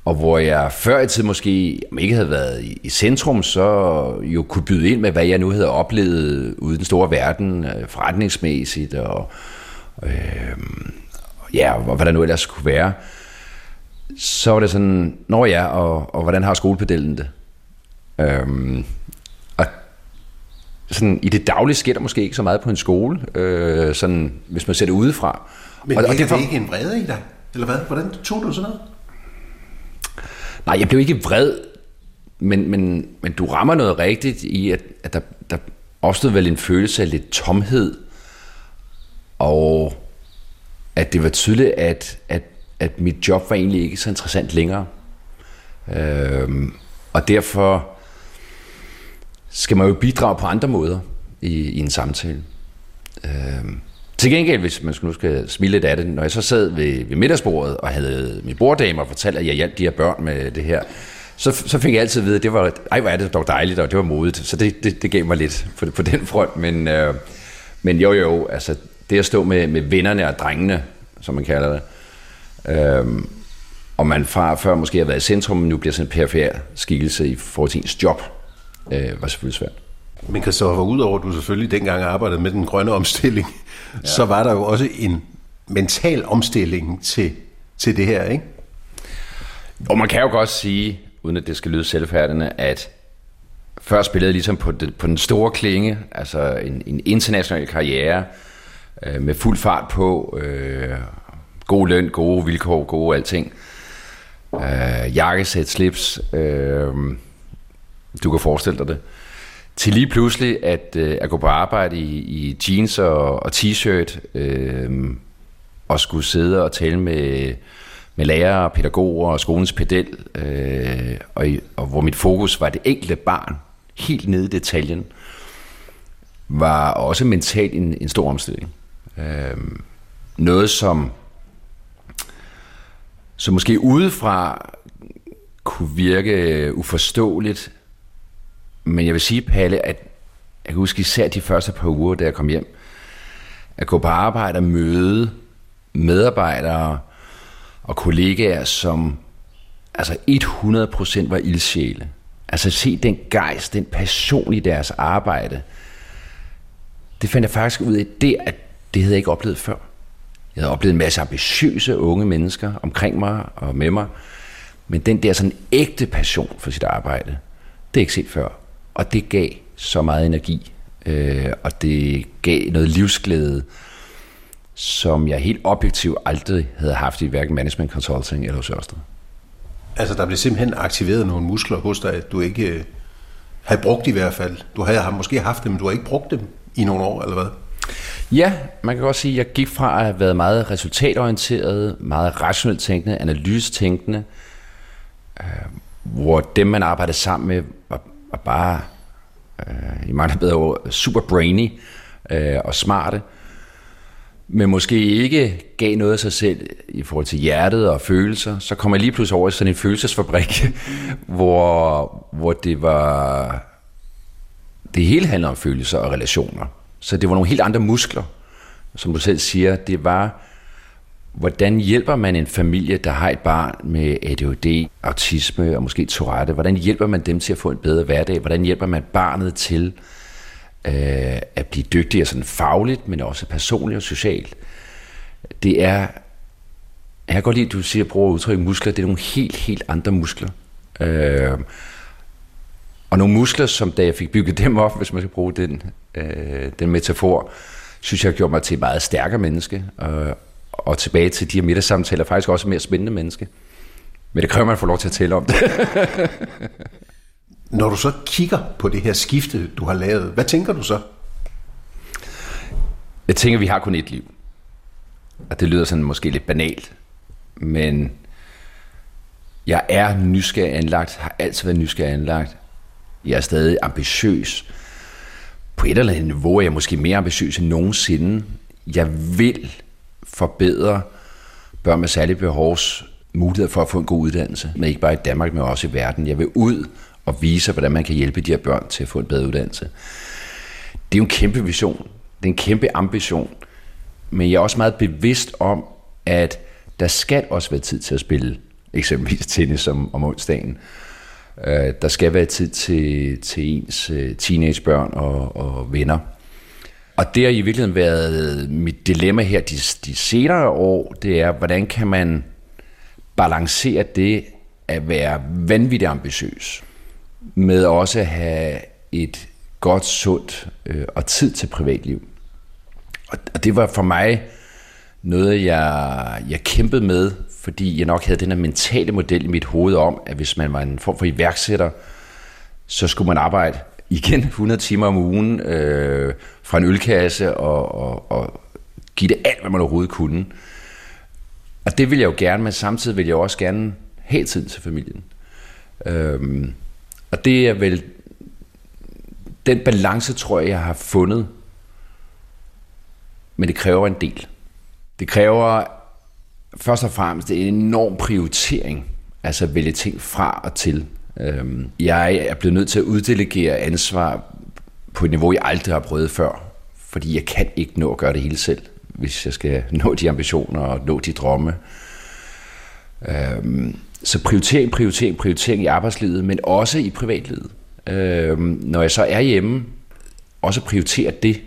Og 0.05 0.15
hvor 0.15 0.39
jeg 0.39 0.73
før 0.73 1.01
i 1.01 1.07
tid 1.07 1.23
måske, 1.23 1.81
om 1.93 1.99
ikke 1.99 2.15
havde 2.15 2.31
været 2.31 2.65
i 2.83 2.89
centrum, 2.89 3.43
så 3.43 3.65
jo 4.23 4.43
kunne 4.43 4.65
byde 4.65 4.89
ind 4.89 5.01
med, 5.01 5.13
hvad 5.13 5.25
jeg 5.25 5.39
nu 5.39 5.51
havde 5.51 5.71
oplevet 5.71 6.55
ude 6.59 6.75
i 6.75 6.77
den 6.77 6.85
store 6.85 7.11
verden, 7.11 7.65
øh, 7.65 7.89
forretningsmæssigt, 7.89 8.95
og 8.95 9.31
øh, 10.03 10.57
ja, 11.55 11.73
og 11.73 11.97
hvad 11.97 12.07
der 12.07 12.13
nu 12.13 12.23
ellers 12.23 12.47
kunne 12.47 12.67
være 12.67 12.93
så 14.19 14.51
var 14.51 14.61
det 14.61 14.71
sådan, 14.71 15.19
når 15.29 15.47
ja, 15.47 15.67
og, 15.67 16.15
og 16.15 16.23
hvordan 16.23 16.43
har 16.43 16.55
skolepedellen 16.55 17.17
det? 17.17 17.29
Øhm, 18.19 18.85
og 19.57 19.67
sådan, 20.91 21.19
i 21.23 21.29
det 21.29 21.47
daglige 21.47 21.77
sker 21.77 21.93
der 21.93 22.01
måske 22.01 22.23
ikke 22.23 22.37
så 22.37 22.43
meget 22.43 22.61
på 22.61 22.71
en 22.71 22.77
skole, 22.77 23.21
øh, 23.35 23.95
sådan, 23.95 24.33
hvis 24.49 24.67
man 24.67 24.75
ser 24.75 24.87
det 24.87 24.93
udefra. 24.93 25.49
Men 25.85 25.99
og, 25.99 26.05
og 26.05 26.15
det, 26.19 26.29
for... 26.29 26.37
ikke 26.37 26.57
en 26.57 26.69
vrede 26.69 27.01
i 27.01 27.07
dig? 27.07 27.23
Eller 27.55 27.67
hvad? 27.67 27.77
Hvordan 27.87 28.11
tog 28.23 28.43
du 28.43 28.53
sådan 28.53 28.71
noget? 28.71 28.81
Nej, 30.67 30.77
jeg 30.79 30.89
blev 30.89 31.01
ikke 31.01 31.23
vred, 31.23 31.59
men, 32.39 32.71
men, 32.71 33.09
men 33.21 33.33
du 33.33 33.47
rammer 33.47 33.75
noget 33.75 33.99
rigtigt 33.99 34.43
i, 34.43 34.71
at, 34.71 34.83
at 35.03 35.13
der, 35.13 35.21
der 35.51 35.57
opstod 36.03 36.31
vel 36.31 36.47
en 36.47 36.57
følelse 36.57 37.03
af 37.03 37.11
lidt 37.11 37.31
tomhed, 37.31 37.99
og 39.39 39.95
at 40.97 41.13
det 41.13 41.23
var 41.23 41.29
tydeligt, 41.29 41.71
at, 41.71 42.19
at 42.29 42.43
at 42.85 43.01
mit 43.01 43.29
job 43.29 43.51
var 43.51 43.57
egentlig 43.57 43.83
ikke 43.83 43.97
så 43.97 44.09
interessant 44.11 44.55
længere. 44.55 44.87
Øhm, 45.89 46.75
og 47.13 47.29
derfor 47.29 47.89
skal 49.51 49.77
man 49.77 49.87
jo 49.87 49.95
bidrage 49.95 50.37
på 50.37 50.47
andre 50.47 50.69
måder 50.69 51.01
i, 51.41 51.49
i 51.49 51.79
en 51.79 51.91
samtale. 51.91 52.43
Øhm, 53.25 53.81
til 54.19 54.31
gengæld, 54.31 54.61
hvis 54.61 54.83
man 54.83 54.95
nu 55.03 55.13
skal 55.13 55.49
smile 55.49 55.73
lidt 55.73 55.85
af 55.85 55.97
det, 55.97 56.07
når 56.07 56.23
jeg 56.23 56.31
så 56.31 56.43
sad 56.43 56.71
ved, 56.71 57.05
ved 57.05 57.17
middagsbordet 57.17 57.77
og 57.77 57.89
havde 57.89 58.41
min 58.45 58.57
borddame 58.57 59.01
og 59.01 59.09
fortalte, 59.09 59.39
at 59.39 59.47
jeg 59.47 59.55
hjalp 59.55 59.79
de 59.79 59.83
her 59.83 59.91
børn 59.91 60.25
med 60.25 60.51
det 60.51 60.65
her, 60.65 60.83
så, 61.37 61.53
så 61.53 61.79
fik 61.79 61.95
jeg 61.95 62.01
altid 62.01 62.21
at 62.21 62.27
vide, 62.27 62.37
at 62.37 62.43
det 62.43 62.53
var, 62.53 62.73
ej, 62.91 63.01
hvor 63.01 63.11
er 63.11 63.17
det 63.17 63.35
dog 63.35 63.47
dejligt, 63.47 63.79
og 63.79 63.91
det 63.91 63.97
var 63.97 64.03
modigt. 64.03 64.37
Så 64.37 64.57
det, 64.57 64.85
det, 64.85 65.03
det 65.03 65.11
gav 65.11 65.25
mig 65.25 65.37
lidt 65.37 65.67
på, 65.79 65.87
på 65.91 66.03
den 66.03 66.27
front. 66.27 66.57
Men, 66.57 66.89
øh, 66.89 67.15
men 67.83 68.01
jo, 68.01 68.13
jo, 68.13 68.47
altså 68.47 68.77
det 69.11 69.19
at 69.19 69.27
stå 69.27 69.45
med, 69.45 69.67
med 69.67 69.81
vennerne 69.81 70.29
og 70.29 70.39
drengene, 70.39 70.83
som 71.21 71.35
man 71.35 71.45
kalder 71.45 71.73
det, 71.73 71.81
øh, 72.69 73.07
og 73.97 74.07
man 74.07 74.25
fra 74.25 74.55
før 74.55 74.75
måske 74.75 74.99
har 74.99 75.05
været 75.05 75.19
i 75.19 75.21
centrum, 75.21 75.57
men 75.57 75.69
nu 75.69 75.77
bliver 75.77 75.93
sådan 75.93 76.07
en 76.07 76.11
perifær 76.11 76.53
skikkelse 76.75 77.29
i 77.29 77.35
forhold 77.35 77.71
til 77.71 77.81
ens 77.81 78.03
job, 78.03 78.23
øh, 78.93 79.23
var 79.23 79.29
selvfølgelig 79.29 79.55
svært. 79.55 79.84
Men 80.29 80.43
Christoffer, 80.43 80.83
udover 80.83 81.19
at 81.19 81.25
du 81.25 81.33
selvfølgelig 81.33 81.71
dengang 81.71 82.03
arbejdede 82.03 82.41
med 82.41 82.51
den 82.51 82.67
grønne 82.67 82.93
omstilling, 82.93 83.47
ja. 83.95 84.09
så 84.09 84.25
var 84.25 84.43
der 84.43 84.53
jo 84.53 84.63
også 84.63 84.89
en 84.99 85.23
mental 85.69 86.25
omstilling 86.27 87.03
til, 87.03 87.33
til 87.79 87.97
det 87.97 88.07
her, 88.07 88.25
ikke? 88.25 88.45
Og 89.91 89.99
man 89.99 90.09
kan 90.09 90.21
jo 90.21 90.29
godt 90.29 90.49
sige, 90.49 91.01
uden 91.23 91.37
at 91.37 91.47
det 91.47 91.57
skal 91.57 91.71
lyde 91.71 91.85
selvfærdende, 91.85 92.53
at 92.59 92.89
før 93.81 94.03
spillede 94.03 94.29
jeg 94.29 94.33
ligesom 94.33 94.57
på, 94.57 94.73
det, 94.73 94.95
på 94.95 95.07
den 95.07 95.19
store 95.19 95.51
klinge, 95.51 95.99
altså 96.13 96.55
en, 96.55 96.83
en 96.87 97.01
international 97.05 97.67
karriere, 97.67 98.25
øh, 99.07 99.23
med 99.23 99.35
fuld 99.35 99.57
fart 99.57 99.89
på, 99.91 100.39
øh, 100.43 100.99
god 101.67 101.89
løn, 101.89 102.09
gode 102.09 102.45
vilkår, 102.45 102.85
gode 102.85 103.17
alting. 103.17 103.53
Øh, 104.55 105.17
jakkesæt, 105.17 105.69
slips, 105.69 106.21
øh, 106.33 106.95
du 108.25 108.31
kan 108.31 108.41
forestille 108.41 108.79
dig 108.79 108.89
det. 108.89 108.99
Til 109.77 109.95
lige 109.95 110.07
pludselig 110.07 110.65
at, 110.65 110.97
øh, 110.97 111.19
at 111.21 111.31
gå 111.31 111.37
på 111.37 111.47
arbejde 111.47 111.97
i, 111.99 112.17
i 112.19 112.57
jeans 112.69 112.99
og, 112.99 113.43
og 113.43 113.51
t-shirt, 113.55 114.19
øh, 114.35 115.11
og 115.89 116.01
skulle 116.01 116.25
sidde 116.25 116.65
og 116.65 116.73
tale 116.73 117.01
med, 117.01 117.55
med 118.17 118.27
lærere, 118.27 118.71
pædagoger 118.71 119.33
og 119.33 119.41
skolens 119.41 119.73
pedel, 119.73 120.07
øh, 120.35 121.19
og, 121.35 121.47
og 121.77 121.87
hvor 121.87 122.01
mit 122.01 122.15
fokus 122.15 122.61
var 122.61 122.69
det 122.69 122.81
enkelte 122.85 123.17
barn, 123.17 123.57
helt 123.95 124.29
nede 124.29 124.45
i 124.45 124.49
detaljen, 124.49 125.05
var 126.49 126.93
også 126.93 127.25
mentalt 127.25 127.73
en, 127.73 127.97
en 128.01 128.09
stor 128.09 128.29
omstilling. 128.29 128.75
Øh, 129.19 129.57
noget, 130.37 130.71
som 130.71 131.11
som 133.37 133.55
måske 133.55 133.81
udefra 133.81 134.71
kunne 135.65 135.91
virke 135.97 136.71
uforståeligt, 136.75 137.73
men 138.85 139.07
jeg 139.07 139.13
vil 139.13 139.21
sige, 139.21 139.43
Palle, 139.43 139.87
at 139.87 139.97
jeg 140.65 140.69
kan 140.69 140.75
huske 140.75 141.01
især 141.01 141.29
de 141.29 141.41
første 141.41 141.73
par 141.73 141.89
uger, 141.89 142.15
da 142.15 142.25
jeg 142.25 142.35
kom 142.35 142.49
hjem, 142.49 142.77
at 143.77 143.87
gå 143.87 143.99
på 143.99 144.09
arbejde 144.09 144.57
og 144.57 144.63
møde 144.63 145.31
medarbejdere 145.93 146.99
og 147.83 147.97
kollegaer, 147.97 148.65
som 148.65 149.19
altså 149.95 150.17
100% 150.31 151.29
var 151.29 151.37
ildsjæle. 151.37 152.09
Altså 152.49 152.71
se 152.71 152.97
den 152.97 153.19
gejst, 153.31 153.73
den 153.73 153.85
passion 153.85 154.55
i 154.55 154.61
deres 154.61 154.91
arbejde. 154.91 155.63
Det 157.23 157.31
fandt 157.31 157.43
jeg 157.43 157.51
faktisk 157.51 157.81
ud 157.81 157.95
af, 157.95 158.07
det, 158.21 158.37
at 158.47 158.55
det 158.95 159.03
havde 159.03 159.13
jeg 159.13 159.19
ikke 159.19 159.31
oplevet 159.31 159.59
før. 159.59 159.77
Jeg 160.57 160.63
havde 160.63 160.73
oplevet 160.73 160.93
en 160.93 160.99
masse 160.99 161.21
ambitiøse 161.21 161.99
unge 161.99 162.27
mennesker 162.27 162.73
omkring 162.83 163.19
mig 163.19 163.45
og 163.57 163.77
med 163.77 163.91
mig. 163.91 164.07
Men 164.89 165.01
den 165.01 165.23
der 165.23 165.33
sådan 165.33 165.53
ægte 165.73 166.07
passion 166.07 166.57
for 166.59 166.71
sit 166.71 166.85
arbejde, 166.85 167.39
det 167.95 168.01
er 168.01 168.03
ikke 168.03 168.13
set 168.13 168.29
før. 168.29 168.64
Og 168.95 169.13
det 169.13 169.29
gav 169.29 169.49
så 169.77 170.03
meget 170.03 170.27
energi, 170.27 170.73
øh, 171.07 171.53
og 171.63 171.83
det 171.83 172.27
gav 172.43 172.71
noget 172.71 172.89
livsglæde, 172.89 173.65
som 174.75 175.29
jeg 175.29 175.39
helt 175.39 175.61
objektivt 175.65 176.19
aldrig 176.27 176.69
havde 176.77 176.95
haft 176.95 177.23
i 177.23 177.27
hverken 177.27 177.55
management 177.55 177.91
consulting 177.91 178.45
eller 178.45 178.57
hos 178.57 178.71
Ørsted. 178.71 178.97
Altså 179.97 180.15
der 180.15 180.27
blev 180.27 180.37
simpelthen 180.37 180.75
aktiveret 180.77 181.27
nogle 181.27 181.47
muskler 181.47 181.77
hos 181.77 182.01
dig, 182.01 182.23
du 182.33 182.41
ikke 182.41 182.69
øh, 182.69 182.85
havde 183.63 183.83
brugt 183.83 184.07
i 184.07 184.11
hvert 184.11 184.35
fald. 184.35 184.57
Du 184.77 184.83
havde 184.83 185.01
måske 185.13 185.41
haft 185.41 185.65
dem, 185.65 185.73
men 185.73 185.79
du 185.79 185.85
har 185.85 185.93
ikke 185.93 186.05
brugt 186.05 186.31
dem 186.31 186.41
i 186.75 186.85
nogle 186.85 187.05
år, 187.05 187.23
eller 187.23 187.35
hvad? 187.35 187.47
Ja, 188.33 188.53
man 188.83 188.97
kan 188.97 189.05
godt 189.05 189.17
sige, 189.17 189.33
at 189.33 189.47
jeg 189.47 189.53
gik 189.53 189.69
fra 189.69 189.99
at 189.99 190.05
have 190.05 190.21
været 190.21 190.37
meget 190.37 190.71
resultatorienteret, 190.71 191.97
meget 192.01 192.41
rationelt 192.41 192.81
tænkende, 192.81 193.19
analysetænkende, 193.19 194.25
øh, 195.41 195.47
hvor 196.03 196.41
dem, 196.41 196.67
man 196.67 196.83
arbejdede 196.83 197.17
sammen 197.17 197.49
med, 197.49 197.63
var, 197.89 198.01
og 198.35 198.41
bare, 198.41 198.81
øh, 199.69 200.09
i 200.09 200.13
mange 200.13 200.39
bedre 200.39 200.55
ord, 200.55 200.91
super 200.91 201.21
brainy 201.21 201.73
øh, 202.31 202.59
og 202.65 202.75
smarte, 202.75 203.23
men 204.49 204.71
måske 204.71 204.99
ikke 204.99 205.75
gav 205.77 205.97
noget 205.97 206.13
af 206.13 206.19
sig 206.19 206.33
selv 206.33 206.67
i 206.89 207.03
forhold 207.03 207.27
til 207.27 207.39
hjertet 207.39 207.91
og 207.91 208.01
følelser, 208.01 208.59
så 208.59 208.75
kom 208.75 208.93
jeg 208.93 209.01
lige 209.01 209.13
pludselig 209.13 209.39
over 209.39 209.49
i 209.49 209.53
sådan 209.53 209.69
en 209.69 209.75
følelsesfabrik, 209.75 210.67
hvor, 211.37 212.29
hvor 212.33 212.53
det 212.53 212.83
var... 212.83 213.67
Det 214.95 215.07
hele 215.07 215.27
handler 215.27 215.49
om 215.49 215.57
følelser 215.57 215.99
og 215.99 216.13
relationer 216.13 216.67
Så 217.01 217.17
det 217.17 217.29
var 217.29 217.35
nogle 217.35 217.49
helt 217.49 217.61
andre 217.61 217.81
muskler, 217.81 218.23
som 218.97 219.13
du 219.13 219.19
selv 219.19 219.39
siger. 219.39 219.77
Det 219.77 220.05
var, 220.05 220.41
hvordan 221.35 221.79
hjælper 221.79 222.17
man 222.17 222.37
en 222.37 222.47
familie, 222.47 222.97
der 222.97 223.11
har 223.11 223.31
et 223.31 223.39
barn 223.39 223.75
med 223.85 224.17
ADHD, 224.23 224.89
autisme 225.03 225.77
og 225.77 225.83
måske 225.83 226.05
Tourette? 226.05 226.53
Hvordan 226.53 226.77
hjælper 226.77 227.07
man 227.07 227.21
dem 227.21 227.41
til 227.41 227.53
at 227.53 227.59
få 227.59 227.71
en 227.71 227.77
bedre 227.77 228.05
hverdag? 228.05 228.39
Hvordan 228.39 228.65
hjælper 228.65 228.87
man 228.87 229.03
barnet 229.13 229.55
til 229.55 229.93
øh, 230.85 231.39
at 231.57 231.67
blive 231.67 231.85
dygtigere 231.93 232.27
sådan 232.27 232.45
fagligt, 232.45 233.09
men 233.09 233.21
også 233.21 233.47
personligt 233.47 233.97
og 233.97 234.03
socialt? 234.03 234.55
Det 235.63 235.83
er, 235.83 235.99
jeg 237.27 237.35
kan 237.35 237.43
godt 237.43 237.57
lide, 237.57 237.67
at 237.67 237.73
du 237.73 237.83
siger, 237.83 238.05
at 238.05 238.11
bruger 238.11 238.33
udtryk 238.33 238.59
muskler. 238.59 238.93
Det 238.93 239.03
er 239.03 239.07
nogle 239.07 239.21
helt, 239.21 239.57
helt 239.57 239.83
andre 239.89 240.13
muskler. 240.13 240.49
Øh, 241.01 241.59
og 243.11 243.19
nogle 243.19 243.35
muskler, 243.35 243.67
som 243.67 243.93
da 243.93 244.05
jeg 244.05 244.15
fik 244.15 244.33
bygget 244.33 244.59
dem 244.59 244.77
op, 244.77 244.97
hvis 244.97 245.13
man 245.13 245.23
skal 245.23 245.31
bruge 245.31 245.53
den, 245.53 245.83
øh, 246.15 246.73
den 246.79 246.91
metafor, 246.91 247.51
synes 248.01 248.25
jeg 248.25 248.35
gjorde 248.35 248.51
mig 248.51 248.63
til 248.63 248.75
et 248.75 248.81
meget 248.81 249.03
stærkere 249.03 249.39
menneske. 249.39 249.85
Og, 249.97 250.39
og 250.79 250.99
tilbage 250.99 251.29
til 251.29 251.53
de 251.53 251.59
her 251.59 251.63
middagssamtaler, 251.63 252.25
faktisk 252.25 252.49
også 252.49 252.69
mere 252.69 252.81
spændende 252.81 253.13
menneske. 253.13 253.49
Men 254.33 254.43
det 254.43 254.51
kræver, 254.51 254.67
man 254.67 254.79
får 254.79 254.87
lov 254.87 254.99
til 254.99 255.09
at 255.09 255.13
tale 255.13 255.35
om 255.35 255.45
det. 255.45 255.55
Når 257.71 257.89
du 257.89 257.97
så 257.97 258.13
kigger 258.27 258.59
på 258.79 258.89
det 258.89 259.03
her 259.03 259.13
skifte, 259.13 259.67
du 259.67 259.85
har 259.85 259.95
lavet, 259.95 260.33
hvad 260.33 260.45
tænker 260.45 260.73
du 260.73 260.83
så? 260.83 261.01
Jeg 263.29 263.37
tænker, 263.37 263.59
vi 263.59 263.67
har 263.67 263.79
kun 263.79 263.95
et 263.95 264.11
liv. 264.11 264.35
Og 265.51 265.61
det 265.61 265.69
lyder 265.69 265.85
sådan 265.85 266.05
måske 266.05 266.31
lidt 266.31 266.47
banalt. 266.47 266.93
Men 267.57 268.13
jeg 269.67 269.83
er 269.89 270.19
nysgerrig 270.19 270.77
anlagt, 270.77 271.17
har 271.17 271.37
altid 271.39 271.65
været 271.65 271.79
nysgerrig 271.79 272.13
anlagt. 272.13 272.57
Jeg 273.25 273.37
er 273.37 273.41
stadig 273.41 273.79
ambitiøs. 273.83 274.65
På 275.77 275.87
et 275.87 275.99
eller 275.99 276.13
andet 276.13 276.27
niveau 276.27 276.57
er 276.57 276.63
jeg 276.63 276.73
måske 276.73 276.97
mere 276.97 277.17
ambitiøs 277.17 277.59
end 277.59 277.69
nogensinde. 277.69 278.45
Jeg 278.87 279.39
vil 279.39 279.84
forbedre 280.25 281.03
børn 281.83 282.01
med 282.01 282.09
særlige 282.09 282.37
behovs 282.37 283.05
mulighed 283.33 283.69
for 283.69 283.83
at 283.83 283.89
få 283.89 283.99
en 283.99 284.05
god 284.05 284.21
uddannelse, 284.21 284.73
men 284.77 284.85
ikke 284.85 285.01
bare 285.01 285.13
i 285.13 285.17
Danmark, 285.25 285.53
men 285.53 285.63
også 285.63 285.87
i 285.87 285.93
verden. 285.93 286.27
Jeg 286.27 286.39
vil 286.39 286.49
ud 286.55 286.89
og 287.27 287.43
vise, 287.43 287.73
hvordan 287.73 287.93
man 287.93 288.05
kan 288.05 288.15
hjælpe 288.15 288.41
de 288.41 288.51
her 288.51 288.59
børn 288.59 288.89
til 288.89 289.03
at 289.03 289.09
få 289.09 289.19
en 289.19 289.27
bedre 289.27 289.47
uddannelse. 289.47 289.89
Det 290.93 291.17
er 291.17 291.19
jo 291.19 291.23
en 291.23 291.29
kæmpe 291.29 291.65
vision. 291.65 292.09
Det 292.43 292.49
er 292.49 292.53
en 292.53 292.57
kæmpe 292.57 292.97
ambition. 292.97 293.51
Men 294.31 294.51
jeg 294.51 294.57
er 294.57 294.61
også 294.61 294.77
meget 294.77 294.95
bevidst 294.95 295.55
om, 295.61 295.85
at 296.27 296.59
der 297.01 297.07
skal 297.07 297.45
også 297.51 297.71
være 297.71 297.81
tid 297.81 297.99
til 297.99 298.15
at 298.15 298.21
spille 298.21 298.59
eksempelvis 298.93 299.47
tennis 299.47 299.89
om, 299.89 300.15
om 300.15 300.25
onsdagen. 300.25 300.79
Øh, 301.67 301.95
der 302.03 302.09
skal 302.09 302.35
være 302.35 302.45
tid 302.45 302.69
til, 302.69 303.41
til 303.41 303.69
ens 303.69 304.11
øh, 304.11 304.37
teenagebørn 304.37 305.11
og, 305.13 305.57
og 305.57 305.93
venner. 305.93 306.19
Og 307.17 307.35
det 307.35 307.43
har 307.43 307.51
i 307.51 307.61
virkeligheden 307.61 307.95
været 307.95 308.71
mit 308.71 309.07
dilemma 309.07 309.43
her 309.43 309.61
de, 309.61 309.77
de 310.07 310.17
senere 310.17 310.69
år, 310.69 311.15
det 311.23 311.41
er, 311.41 311.53
hvordan 311.53 311.87
kan 311.87 312.07
man 312.07 312.45
balancere 313.37 314.05
det 314.17 314.45
at 314.89 315.09
være 315.09 315.43
vanvittigt 315.49 316.11
ambitiøs, 316.11 316.85
med 317.55 317.85
også 317.85 318.21
at 318.21 318.27
have 318.27 318.79
et 319.13 319.49
godt, 319.81 320.05
sundt 320.05 320.69
øh, 320.87 321.05
og 321.15 321.27
tid 321.27 321.53
til 321.53 321.67
privatliv. 321.67 322.23
Og, 323.29 323.39
og 323.55 323.65
det 323.65 323.77
var 323.77 323.87
for 323.87 324.03
mig 324.03 324.43
noget, 325.23 325.65
jeg, 325.65 326.43
jeg 326.51 326.65
kæmpede 326.65 327.05
med, 327.05 327.31
fordi 327.61 327.99
jeg 327.99 328.07
nok 328.07 328.25
havde 328.25 328.41
den 328.41 328.51
her 328.51 328.59
mentale 328.59 329.13
model 329.13 329.45
i 329.45 329.49
mit 329.49 329.65
hoved 329.65 329.95
om, 329.95 330.21
at 330.27 330.37
hvis 330.37 330.57
man 330.57 330.73
var 330.73 330.81
en 330.81 330.99
form 330.99 331.19
for 331.19 331.25
iværksætter, 331.25 331.91
så 332.87 333.09
skulle 333.09 333.29
man 333.29 333.37
arbejde 333.37 333.79
igen 334.11 334.41
100 334.55 334.81
timer 334.81 335.07
om 335.07 335.17
ugen 335.17 335.61
øh, 335.61 336.35
fra 336.65 336.79
en 336.79 336.85
ølkasse 336.85 337.57
og, 337.57 337.95
og, 337.95 338.33
og 338.33 338.61
give 339.17 339.29
det 339.29 339.37
alt, 339.45 339.61
hvad 339.61 339.71
man 339.71 339.81
overhovedet 339.81 340.11
kunne. 340.11 340.47
Og 341.85 341.99
det 341.99 342.11
vil 342.11 342.19
jeg 342.19 342.27
jo 342.27 342.35
gerne, 342.37 342.63
men 342.63 342.73
samtidig 342.73 343.17
vil 343.17 343.27
jeg 343.27 343.37
også 343.37 343.59
gerne 343.59 343.95
have 344.17 344.45
tid 344.45 344.67
til 344.67 344.83
familien. 344.83 345.25
Øhm, 346.07 346.75
og 347.31 347.45
det 347.45 347.69
er 347.69 347.75
vel 347.75 348.03
den 349.67 349.81
balance, 349.85 350.33
tror 350.33 350.61
jeg, 350.61 350.69
jeg 350.69 350.81
har 350.81 350.93
fundet. 350.93 351.49
Men 353.57 353.69
det 353.69 353.77
kræver 353.77 354.07
en 354.07 354.17
del. 354.21 354.47
Det 355.19 355.29
kræver 355.29 355.85
først 356.77 357.05
og 357.05 357.11
fremmest 357.11 357.51
en 357.51 357.75
enorm 357.75 358.17
prioritering, 358.17 359.07
altså 359.43 359.65
at 359.65 359.75
vælge 359.75 359.93
ting 359.93 360.21
fra 360.21 360.61
og 360.65 360.75
til. 360.75 361.07
Øhm, 361.41 361.91
jeg 362.01 362.35
er 362.35 362.55
blevet 362.55 362.75
nødt 362.75 362.89
til 362.89 362.99
at 362.99 363.05
uddelegere 363.05 363.79
ansvar 363.79 364.54
på 365.15 365.25
et 365.25 365.31
niveau, 365.31 365.53
jeg 365.53 365.63
aldrig 365.65 365.95
har 365.95 366.01
prøvet 366.01 366.31
før, 366.31 366.63
fordi 367.09 367.35
jeg 367.35 367.45
kan 367.45 367.71
ikke 367.77 368.01
nå 368.01 368.13
at 368.13 368.19
gøre 368.19 368.33
det 368.33 368.43
hele 368.43 368.57
selv, 368.57 368.83
hvis 369.09 369.47
jeg 369.47 369.53
skal 369.53 369.85
nå 370.05 370.15
de 370.15 370.29
ambitioner 370.29 370.81
og 370.81 371.07
nå 371.07 371.21
de 371.21 371.33
drømme. 371.33 371.75
Øhm, 373.29 373.99
så 374.25 374.43
prioritering, 374.43 374.91
prioritering, 374.91 375.37
prioritering 375.37 375.83
i 375.83 375.87
arbejdslivet, 375.87 376.45
men 376.45 376.59
også 376.63 376.99
i 376.99 377.11
privatlivet. 377.11 377.71
Øhm, 378.07 378.81
når 378.83 379.01
jeg 379.01 379.11
så 379.11 379.25
er 379.25 379.41
hjemme, 379.41 379.85
også 380.63 380.81
prioritere 380.81 381.33
det. 381.43 381.61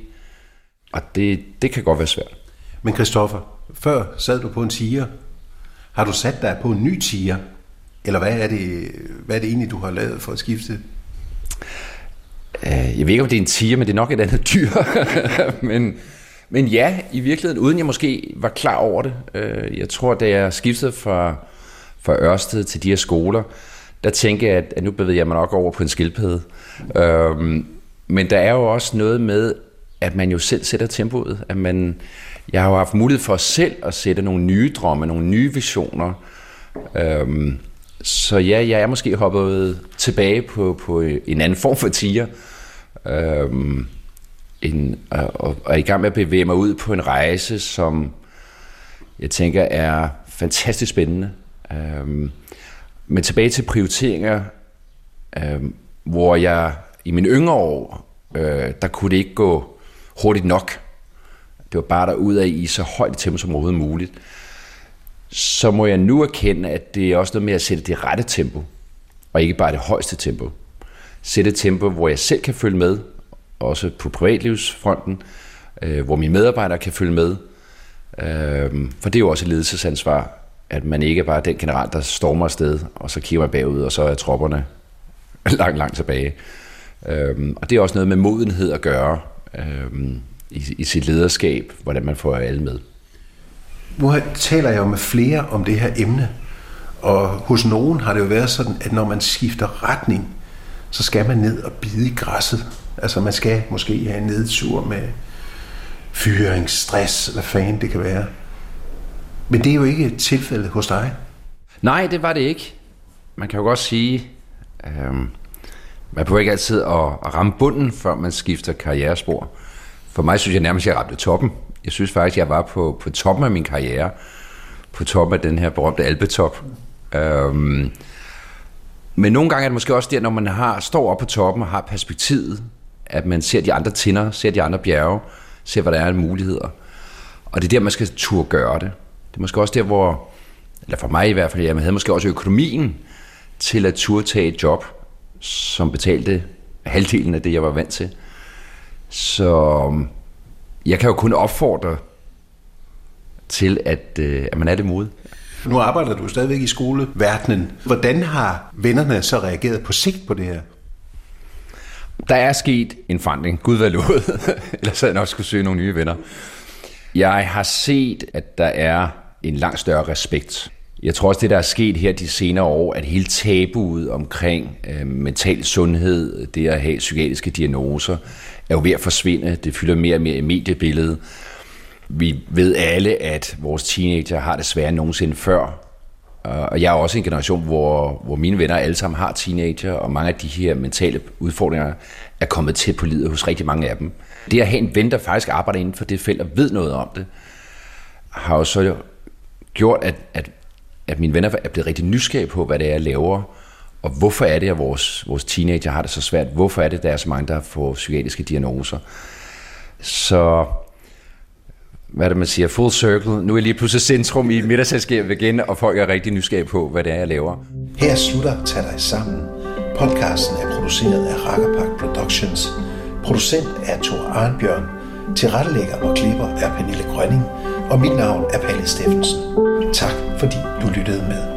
Og 0.93 1.01
det, 1.15 1.39
det 1.61 1.71
kan 1.71 1.83
godt 1.83 1.99
være 1.99 2.07
svært. 2.07 2.37
Men 2.81 2.93
Christoffer, 2.93 3.39
før 3.73 4.05
sad 4.17 4.39
du 4.39 4.49
på 4.49 4.63
en 4.63 4.69
tiger. 4.69 5.05
Har 5.91 6.05
du 6.05 6.13
sat 6.13 6.41
dig 6.41 6.57
på 6.61 6.71
en 6.71 6.83
ny 6.83 6.99
tiger? 6.99 7.37
Eller 8.05 8.19
hvad 8.19 8.39
er 8.39 8.47
det, 8.47 8.91
hvad 9.25 9.35
er 9.35 9.39
det 9.39 9.47
egentlig, 9.49 9.71
du 9.71 9.77
har 9.77 9.91
lavet 9.91 10.21
for 10.21 10.31
at 10.31 10.39
skifte? 10.39 10.79
Øh, 12.65 12.99
jeg 12.99 13.07
ved 13.07 13.09
ikke, 13.09 13.23
om 13.23 13.29
det 13.29 13.37
er 13.37 13.41
en 13.41 13.45
tiger, 13.45 13.77
men 13.77 13.87
det 13.87 13.93
er 13.93 13.95
nok 13.95 14.11
et 14.11 14.19
andet 14.19 14.53
dyr. 14.53 14.69
men, 15.67 15.95
men 16.49 16.67
ja, 16.67 16.99
i 17.11 17.19
virkeligheden, 17.19 17.59
uden 17.59 17.77
jeg 17.77 17.85
måske 17.85 18.33
var 18.35 18.49
klar 18.49 18.75
over 18.75 19.01
det. 19.01 19.13
Øh, 19.33 19.77
jeg 19.77 19.89
tror, 19.89 20.13
da 20.13 20.29
jeg 20.29 20.53
skiftede 20.53 20.91
fra, 20.91 21.35
fra 22.01 22.13
Ørsted 22.13 22.63
til 22.63 22.83
de 22.83 22.89
her 22.89 22.95
skoler, 22.95 23.43
der 24.03 24.09
tænker 24.09 24.47
jeg, 24.47 24.65
at 24.75 24.83
nu 24.83 24.91
bevæger 24.91 25.19
jeg 25.19 25.27
mig 25.27 25.35
nok 25.35 25.53
over 25.53 25.71
på 25.71 25.83
en 25.83 25.89
skildpadde. 25.89 26.41
Øhm, 26.95 27.65
men 28.07 28.29
der 28.29 28.37
er 28.37 28.51
jo 28.51 28.73
også 28.73 28.97
noget 28.97 29.21
med, 29.21 29.53
at 30.01 30.15
man 30.15 30.31
jo 30.31 30.39
selv 30.39 30.63
sætter 30.63 30.87
tempoet. 30.87 31.43
At 31.49 31.57
man, 31.57 31.95
jeg 32.53 32.61
har 32.61 32.69
jo 32.69 32.77
haft 32.77 32.93
mulighed 32.93 33.23
for 33.23 33.37
selv 33.37 33.75
at 33.83 33.93
sætte 33.93 34.21
nogle 34.21 34.43
nye 34.43 34.73
drømme, 34.75 35.05
nogle 35.05 35.25
nye 35.25 35.53
visioner. 35.53 36.13
Øhm, 36.95 37.59
så 38.01 38.37
ja, 38.37 38.67
jeg 38.67 38.81
er 38.81 38.87
måske 38.87 39.15
hoppet 39.15 39.79
tilbage 39.97 40.41
på, 40.41 40.79
på 40.85 41.01
en 41.01 41.41
anden 41.41 41.55
form 41.55 41.75
for 41.75 41.87
tiger. 41.87 42.27
Øhm, 43.05 43.87
en, 44.61 44.99
øh, 45.13 45.23
og, 45.23 45.57
og 45.65 45.73
er 45.73 45.77
i 45.77 45.81
gang 45.81 46.01
med 46.01 46.07
at 46.07 46.13
bevæge 46.13 46.45
mig 46.45 46.55
ud 46.55 46.75
på 46.75 46.93
en 46.93 47.07
rejse, 47.07 47.59
som 47.59 48.13
jeg 49.19 49.29
tænker 49.29 49.61
er 49.61 50.09
fantastisk 50.27 50.89
spændende. 50.89 51.31
Øhm, 51.71 52.31
men 53.07 53.23
tilbage 53.23 53.49
til 53.49 53.63
prioriteringer, 53.63 54.41
øhm, 55.37 55.75
hvor 56.03 56.35
jeg 56.35 56.73
i 57.05 57.11
mine 57.11 57.29
yngre 57.29 57.53
år, 57.53 58.07
øh, 58.35 58.73
der 58.81 58.87
kunne 58.87 59.11
det 59.11 59.17
ikke 59.17 59.35
gå 59.35 59.79
hurtigt 60.21 60.45
nok. 60.45 60.79
Det 61.57 61.77
var 61.77 61.81
bare 61.81 62.07
der 62.07 62.13
ud 62.13 62.35
af 62.35 62.47
i 62.47 62.65
så 62.65 62.83
højt 62.83 63.17
tempo 63.17 63.37
som 63.37 63.51
overhovedet 63.51 63.79
muligt. 63.79 64.11
Så 65.29 65.71
må 65.71 65.85
jeg 65.85 65.97
nu 65.97 66.23
erkende, 66.23 66.69
at 66.69 66.95
det 66.95 67.11
er 67.11 67.17
også 67.17 67.33
noget 67.33 67.45
med 67.45 67.53
at 67.53 67.61
sætte 67.61 67.83
det 67.83 68.03
rette 68.03 68.23
tempo, 68.27 68.63
og 69.33 69.41
ikke 69.41 69.53
bare 69.53 69.71
det 69.71 69.79
højeste 69.79 70.15
tempo. 70.15 70.51
Sætte 71.21 71.49
et 71.49 71.55
tempo, 71.55 71.89
hvor 71.89 72.07
jeg 72.07 72.19
selv 72.19 72.41
kan 72.41 72.53
følge 72.53 72.77
med, 72.77 72.99
også 73.59 73.91
på 73.99 74.09
privatlivsfronten, 74.09 75.21
øh, 75.81 76.05
hvor 76.05 76.15
mine 76.15 76.33
medarbejdere 76.33 76.77
kan 76.77 76.91
følge 76.91 77.13
med. 77.13 77.35
Øh, 78.19 78.91
for 78.99 79.09
det 79.09 79.15
er 79.15 79.19
jo 79.19 79.29
også 79.29 79.45
et 79.45 79.49
ledelsesansvar, 79.49 80.37
at 80.69 80.85
man 80.85 81.03
ikke 81.03 81.19
er 81.19 81.23
bare 81.23 81.41
den 81.41 81.57
general, 81.57 81.89
der 81.93 82.01
stormer 82.01 82.45
afsted, 82.45 82.79
og 82.95 83.11
så 83.11 83.19
kigger 83.19 83.41
man 83.41 83.49
bagud, 83.49 83.81
og 83.81 83.91
så 83.91 84.03
er 84.03 84.15
tropperne 84.15 84.65
langt, 85.59 85.77
langt 85.77 85.95
tilbage. 85.95 86.35
Øh, 87.05 87.53
og 87.55 87.69
det 87.69 87.75
er 87.75 87.81
også 87.81 87.95
noget 87.95 88.07
med 88.07 88.15
modenhed 88.15 88.71
at 88.71 88.81
gøre 88.81 89.19
øh, 89.57 90.17
i, 90.49 90.75
i 90.77 90.83
sit 90.83 91.07
lederskab, 91.07 91.73
hvordan 91.83 92.05
man 92.05 92.15
får 92.15 92.35
alle 92.35 92.63
med. 92.63 92.79
Nu 93.97 94.15
taler 94.35 94.69
jeg 94.69 94.77
jo 94.77 94.85
med 94.85 94.97
flere 94.97 95.45
om 95.49 95.63
det 95.63 95.79
her 95.79 95.93
emne, 95.95 96.29
og 97.01 97.27
hos 97.27 97.65
nogen 97.65 97.99
har 97.99 98.13
det 98.13 98.19
jo 98.19 98.25
været 98.25 98.49
sådan, 98.49 98.75
at 98.81 98.91
når 98.91 99.05
man 99.05 99.21
skifter 99.21 99.89
retning, 99.89 100.27
så 100.91 101.03
skal 101.03 101.27
man 101.27 101.37
ned 101.37 101.63
og 101.63 101.71
bide 101.71 102.07
i 102.07 102.13
græsset. 102.15 102.65
Altså 102.97 103.21
man 103.21 103.33
skal 103.33 103.63
måske 103.69 104.05
have 104.05 104.17
en 104.17 104.27
nedtur 104.27 104.85
med 104.85 105.01
fyring, 106.11 106.69
stress, 106.69 107.27
hvad 107.27 107.43
fanden 107.43 107.81
det 107.81 107.89
kan 107.89 108.03
være. 108.03 108.25
Men 109.49 109.63
det 109.63 109.69
er 109.69 109.75
jo 109.75 109.83
ikke 109.83 110.05
et 110.05 110.17
tilfælde 110.17 110.67
hos 110.67 110.87
dig. 110.87 111.13
Nej, 111.81 112.07
det 112.07 112.21
var 112.21 112.33
det 112.33 112.41
ikke. 112.41 112.73
Man 113.35 113.47
kan 113.47 113.57
jo 113.57 113.63
godt 113.63 113.79
sige, 113.79 114.27
øhm, 114.87 115.29
man 116.11 116.25
prøver 116.25 116.39
ikke 116.39 116.51
altid 116.51 116.81
at, 116.81 116.89
at 117.25 117.33
ramme 117.35 117.53
bunden, 117.59 117.91
før 117.91 118.15
man 118.15 118.31
skifter 118.31 118.73
karrierespor. 118.73 119.49
For 120.11 120.23
mig 120.23 120.39
synes 120.39 120.53
jeg 120.53 120.61
nærmest, 120.61 120.87
at 120.87 120.91
jeg 120.91 120.99
ramte 121.01 121.15
toppen. 121.15 121.51
Jeg 121.85 121.91
synes 121.91 122.11
faktisk, 122.11 122.37
jeg 122.37 122.49
var 122.49 122.61
på, 122.61 122.97
på 123.01 123.09
toppen 123.09 123.45
af 123.45 123.51
min 123.51 123.63
karriere. 123.63 124.11
På 124.91 125.03
toppen 125.03 125.33
af 125.33 125.39
den 125.39 125.59
her 125.59 125.69
berømte 125.69 126.03
alpetop. 126.03 126.63
Øhm, 127.15 127.91
men 129.15 129.33
nogle 129.33 129.49
gange 129.49 129.63
er 129.63 129.69
det 129.69 129.73
måske 129.73 129.95
også 129.95 130.09
der, 130.11 130.19
når 130.19 130.29
man 130.29 130.47
har, 130.47 130.79
står 130.79 131.11
op 131.11 131.17
på 131.17 131.25
toppen 131.25 131.63
og 131.63 131.69
har 131.69 131.81
perspektivet, 131.81 132.63
at 133.05 133.25
man 133.25 133.41
ser 133.41 133.61
de 133.61 133.73
andre 133.73 133.91
tinder, 133.91 134.31
ser 134.31 134.51
de 134.51 134.61
andre 134.61 134.79
bjerge, 134.79 135.19
ser, 135.63 135.81
hvad 135.81 135.93
der 135.93 135.99
er 135.99 136.05
af 136.05 136.13
muligheder. 136.15 136.69
Og 137.45 137.61
det 137.61 137.67
er 137.67 137.69
der, 137.69 137.79
man 137.79 137.91
skal 137.91 138.07
turde 138.15 138.49
gøre 138.49 138.79
det. 138.79 138.91
Det 139.31 139.37
er 139.37 139.41
måske 139.41 139.61
også 139.61 139.73
der, 139.73 139.83
hvor, 139.83 140.29
eller 140.83 140.97
for 140.97 141.07
mig 141.07 141.29
i 141.29 141.33
hvert 141.33 141.51
fald, 141.51 141.63
jeg 141.63 141.75
havde 141.75 141.91
måske 141.91 142.13
også 142.13 142.27
økonomien 142.27 142.95
til 143.59 143.85
at 143.85 143.95
turde 143.95 144.25
tage 144.25 144.47
et 144.47 144.63
job, 144.63 144.85
som 145.39 145.91
betalte 145.91 146.43
halvdelen 146.85 147.35
af 147.35 147.41
det, 147.41 147.53
jeg 147.53 147.63
var 147.63 147.69
vant 147.69 147.89
til. 147.89 148.09
Så 149.09 149.83
øhm, 149.87 150.07
jeg 150.87 150.99
kan 150.99 151.07
jo 151.07 151.13
kun 151.13 151.33
opfordre 151.33 151.97
til, 153.49 153.79
at, 153.85 154.19
øh, 154.19 154.47
at 154.51 154.57
man 154.57 154.67
er 154.67 154.75
det 154.75 154.85
mod. 154.85 155.07
Nu 155.65 155.79
arbejder 155.79 156.15
du 156.15 156.27
stadigvæk 156.27 156.61
i 156.61 156.67
skoleverdenen. 156.67 157.71
Hvordan 157.85 158.23
har 158.23 158.71
vennerne 158.73 159.21
så 159.21 159.39
reageret 159.39 159.83
på 159.83 159.93
sigt 159.93 160.27
på 160.27 160.33
det 160.33 160.45
her? 160.45 160.61
Der 162.29 162.35
er 162.35 162.53
sket 162.53 162.97
en 163.09 163.19
forandring. 163.19 163.59
Gud 163.63 163.77
var 163.77 163.89
lovet. 163.89 164.23
Ellers 164.79 165.01
havde 165.01 165.13
jeg 165.13 165.21
nok 165.21 165.27
skulle 165.27 165.47
søge 165.47 165.63
nogle 165.63 165.81
nye 165.81 165.95
venner. 165.95 166.15
Jeg 167.15 167.49
har 167.49 167.63
set, 167.63 168.23
at 168.33 168.57
der 168.57 168.65
er 168.65 169.07
en 169.43 169.55
langt 169.55 169.79
større 169.79 170.03
respekt. 170.03 170.71
Jeg 171.03 171.15
tror 171.15 171.27
også, 171.27 171.41
det 171.41 171.49
der 171.49 171.57
er 171.57 171.61
sket 171.61 171.97
her 171.97 172.11
de 172.11 172.27
senere 172.27 172.65
år, 172.65 172.93
at 172.93 173.05
hele 173.05 173.25
tabuet 173.25 174.09
omkring 174.09 174.77
øh, 174.87 175.07
mental 175.07 175.63
sundhed, 175.63 176.47
det 176.47 176.67
at 176.67 176.81
have 176.81 176.97
psykiatriske 176.97 177.49
diagnoser, 177.49 178.17
er 178.69 178.75
jo 178.75 178.81
ved 178.83 178.91
at 178.91 178.99
forsvinde. 178.99 179.55
Det 179.55 179.75
fylder 179.75 179.95
mere 179.95 180.15
og 180.15 180.21
mere 180.21 180.35
i 180.35 180.41
mediebilledet. 180.41 181.17
Vi 182.09 182.39
ved 182.49 182.75
alle, 182.75 183.21
at 183.21 183.57
vores 183.59 183.83
teenager 183.83 184.39
har 184.39 184.55
det 184.55 184.65
sværere 184.65 184.89
end 184.89 184.95
nogensinde 184.97 185.35
før. 185.35 185.83
Og 186.43 186.81
jeg 186.81 186.87
er 186.89 186.97
også 186.97 187.17
en 187.17 187.23
generation, 187.23 187.63
hvor, 187.63 188.21
hvor 188.25 188.35
mine 188.35 188.57
venner 188.57 188.75
alle 188.75 188.95
sammen 188.95 189.17
har 189.17 189.31
teenager, 189.31 189.91
og 189.93 190.11
mange 190.11 190.29
af 190.29 190.35
de 190.35 190.47
her 190.47 190.75
mentale 190.75 191.21
udfordringer 191.39 191.93
er 192.39 192.45
kommet 192.45 192.75
tæt 192.75 192.95
på 192.95 193.05
livet 193.05 193.29
hos 193.29 193.47
rigtig 193.47 193.65
mange 193.65 193.89
af 193.89 193.97
dem. 193.97 194.11
Det 194.51 194.61
at 194.61 194.67
have 194.67 194.79
en 194.79 194.95
ven, 194.95 195.11
der 195.11 195.17
faktisk 195.17 195.49
arbejder 195.49 195.79
inden 195.79 195.93
for 195.93 196.05
det 196.05 196.19
felt 196.19 196.41
og 196.41 196.47
ved 196.55 196.71
noget 196.71 196.93
om 196.93 197.09
det, 197.15 197.25
har 198.29 198.57
jo 198.57 198.63
så 198.63 198.95
gjort, 199.73 199.99
at, 200.03 200.15
at, 200.33 200.49
at 201.07 201.19
mine 201.19 201.33
venner 201.33 201.49
er 201.63 201.69
blevet 201.69 201.87
rigtig 201.87 202.05
nysgerrige 202.05 202.47
på, 202.47 202.65
hvad 202.65 202.79
det 202.79 202.87
er, 202.87 202.91
jeg 202.91 203.01
laver, 203.01 203.43
og 204.07 204.13
hvorfor 204.13 204.45
er 204.45 204.59
det, 204.59 204.69
at 204.69 204.77
vores, 204.77 205.23
vores 205.27 205.43
teenager 205.43 205.91
har 205.91 206.01
det 206.01 206.11
så 206.11 206.21
svært? 206.21 206.47
Hvorfor 206.53 206.81
er 206.81 206.87
det, 206.87 206.97
at 206.97 207.03
der 207.03 207.09
er 207.09 207.17
så 207.17 207.29
mange, 207.29 207.47
der 207.47 207.61
får 207.61 207.93
psykiatriske 207.93 208.43
diagnoser? 208.43 208.97
Så 210.01 210.65
hvad 212.07 212.25
er 212.25 212.29
det, 212.29 212.37
man 212.37 212.47
siger, 212.47 212.67
full 212.67 212.91
circle. 212.91 213.45
Nu 213.45 213.53
er 213.53 213.57
jeg 213.57 213.63
lige 213.63 213.73
pludselig 213.73 214.01
centrum 214.01 214.49
i 214.49 214.61
middagsselskabet 214.61 215.41
igen, 215.41 215.59
og 215.59 215.77
folk 215.77 215.97
er 215.97 216.07
rigtig 216.07 216.33
nysgerrige 216.33 216.67
på, 216.67 216.89
hvad 216.89 217.03
det 217.03 217.11
er, 217.11 217.15
jeg 217.15 217.27
laver. 217.27 217.65
Her 217.97 218.15
slutter 218.15 218.65
Tag 218.65 218.83
dig 218.83 219.01
sammen. 219.01 219.41
Podcasten 219.97 220.57
er 220.57 220.75
produceret 220.75 221.27
af 221.27 221.35
Rakkerpark 221.45 221.99
Productions. 221.99 222.67
Producent 223.23 223.67
er 223.85 224.01
Thor 224.03 224.27
Arnbjørn. 224.27 224.83
Tilrettelægger 225.35 225.95
og 225.95 226.17
klipper 226.17 226.47
er 226.47 226.77
Pernille 226.77 227.03
Grønning. 227.03 227.43
Og 227.89 227.99
mit 227.99 228.15
navn 228.15 228.45
er 228.53 228.59
Palle 228.59 228.87
Steffensen. 228.87 229.39
Tak 229.93 230.13
fordi 230.39 230.57
du 230.81 230.87
lyttede 230.87 231.21
med. 231.21 231.56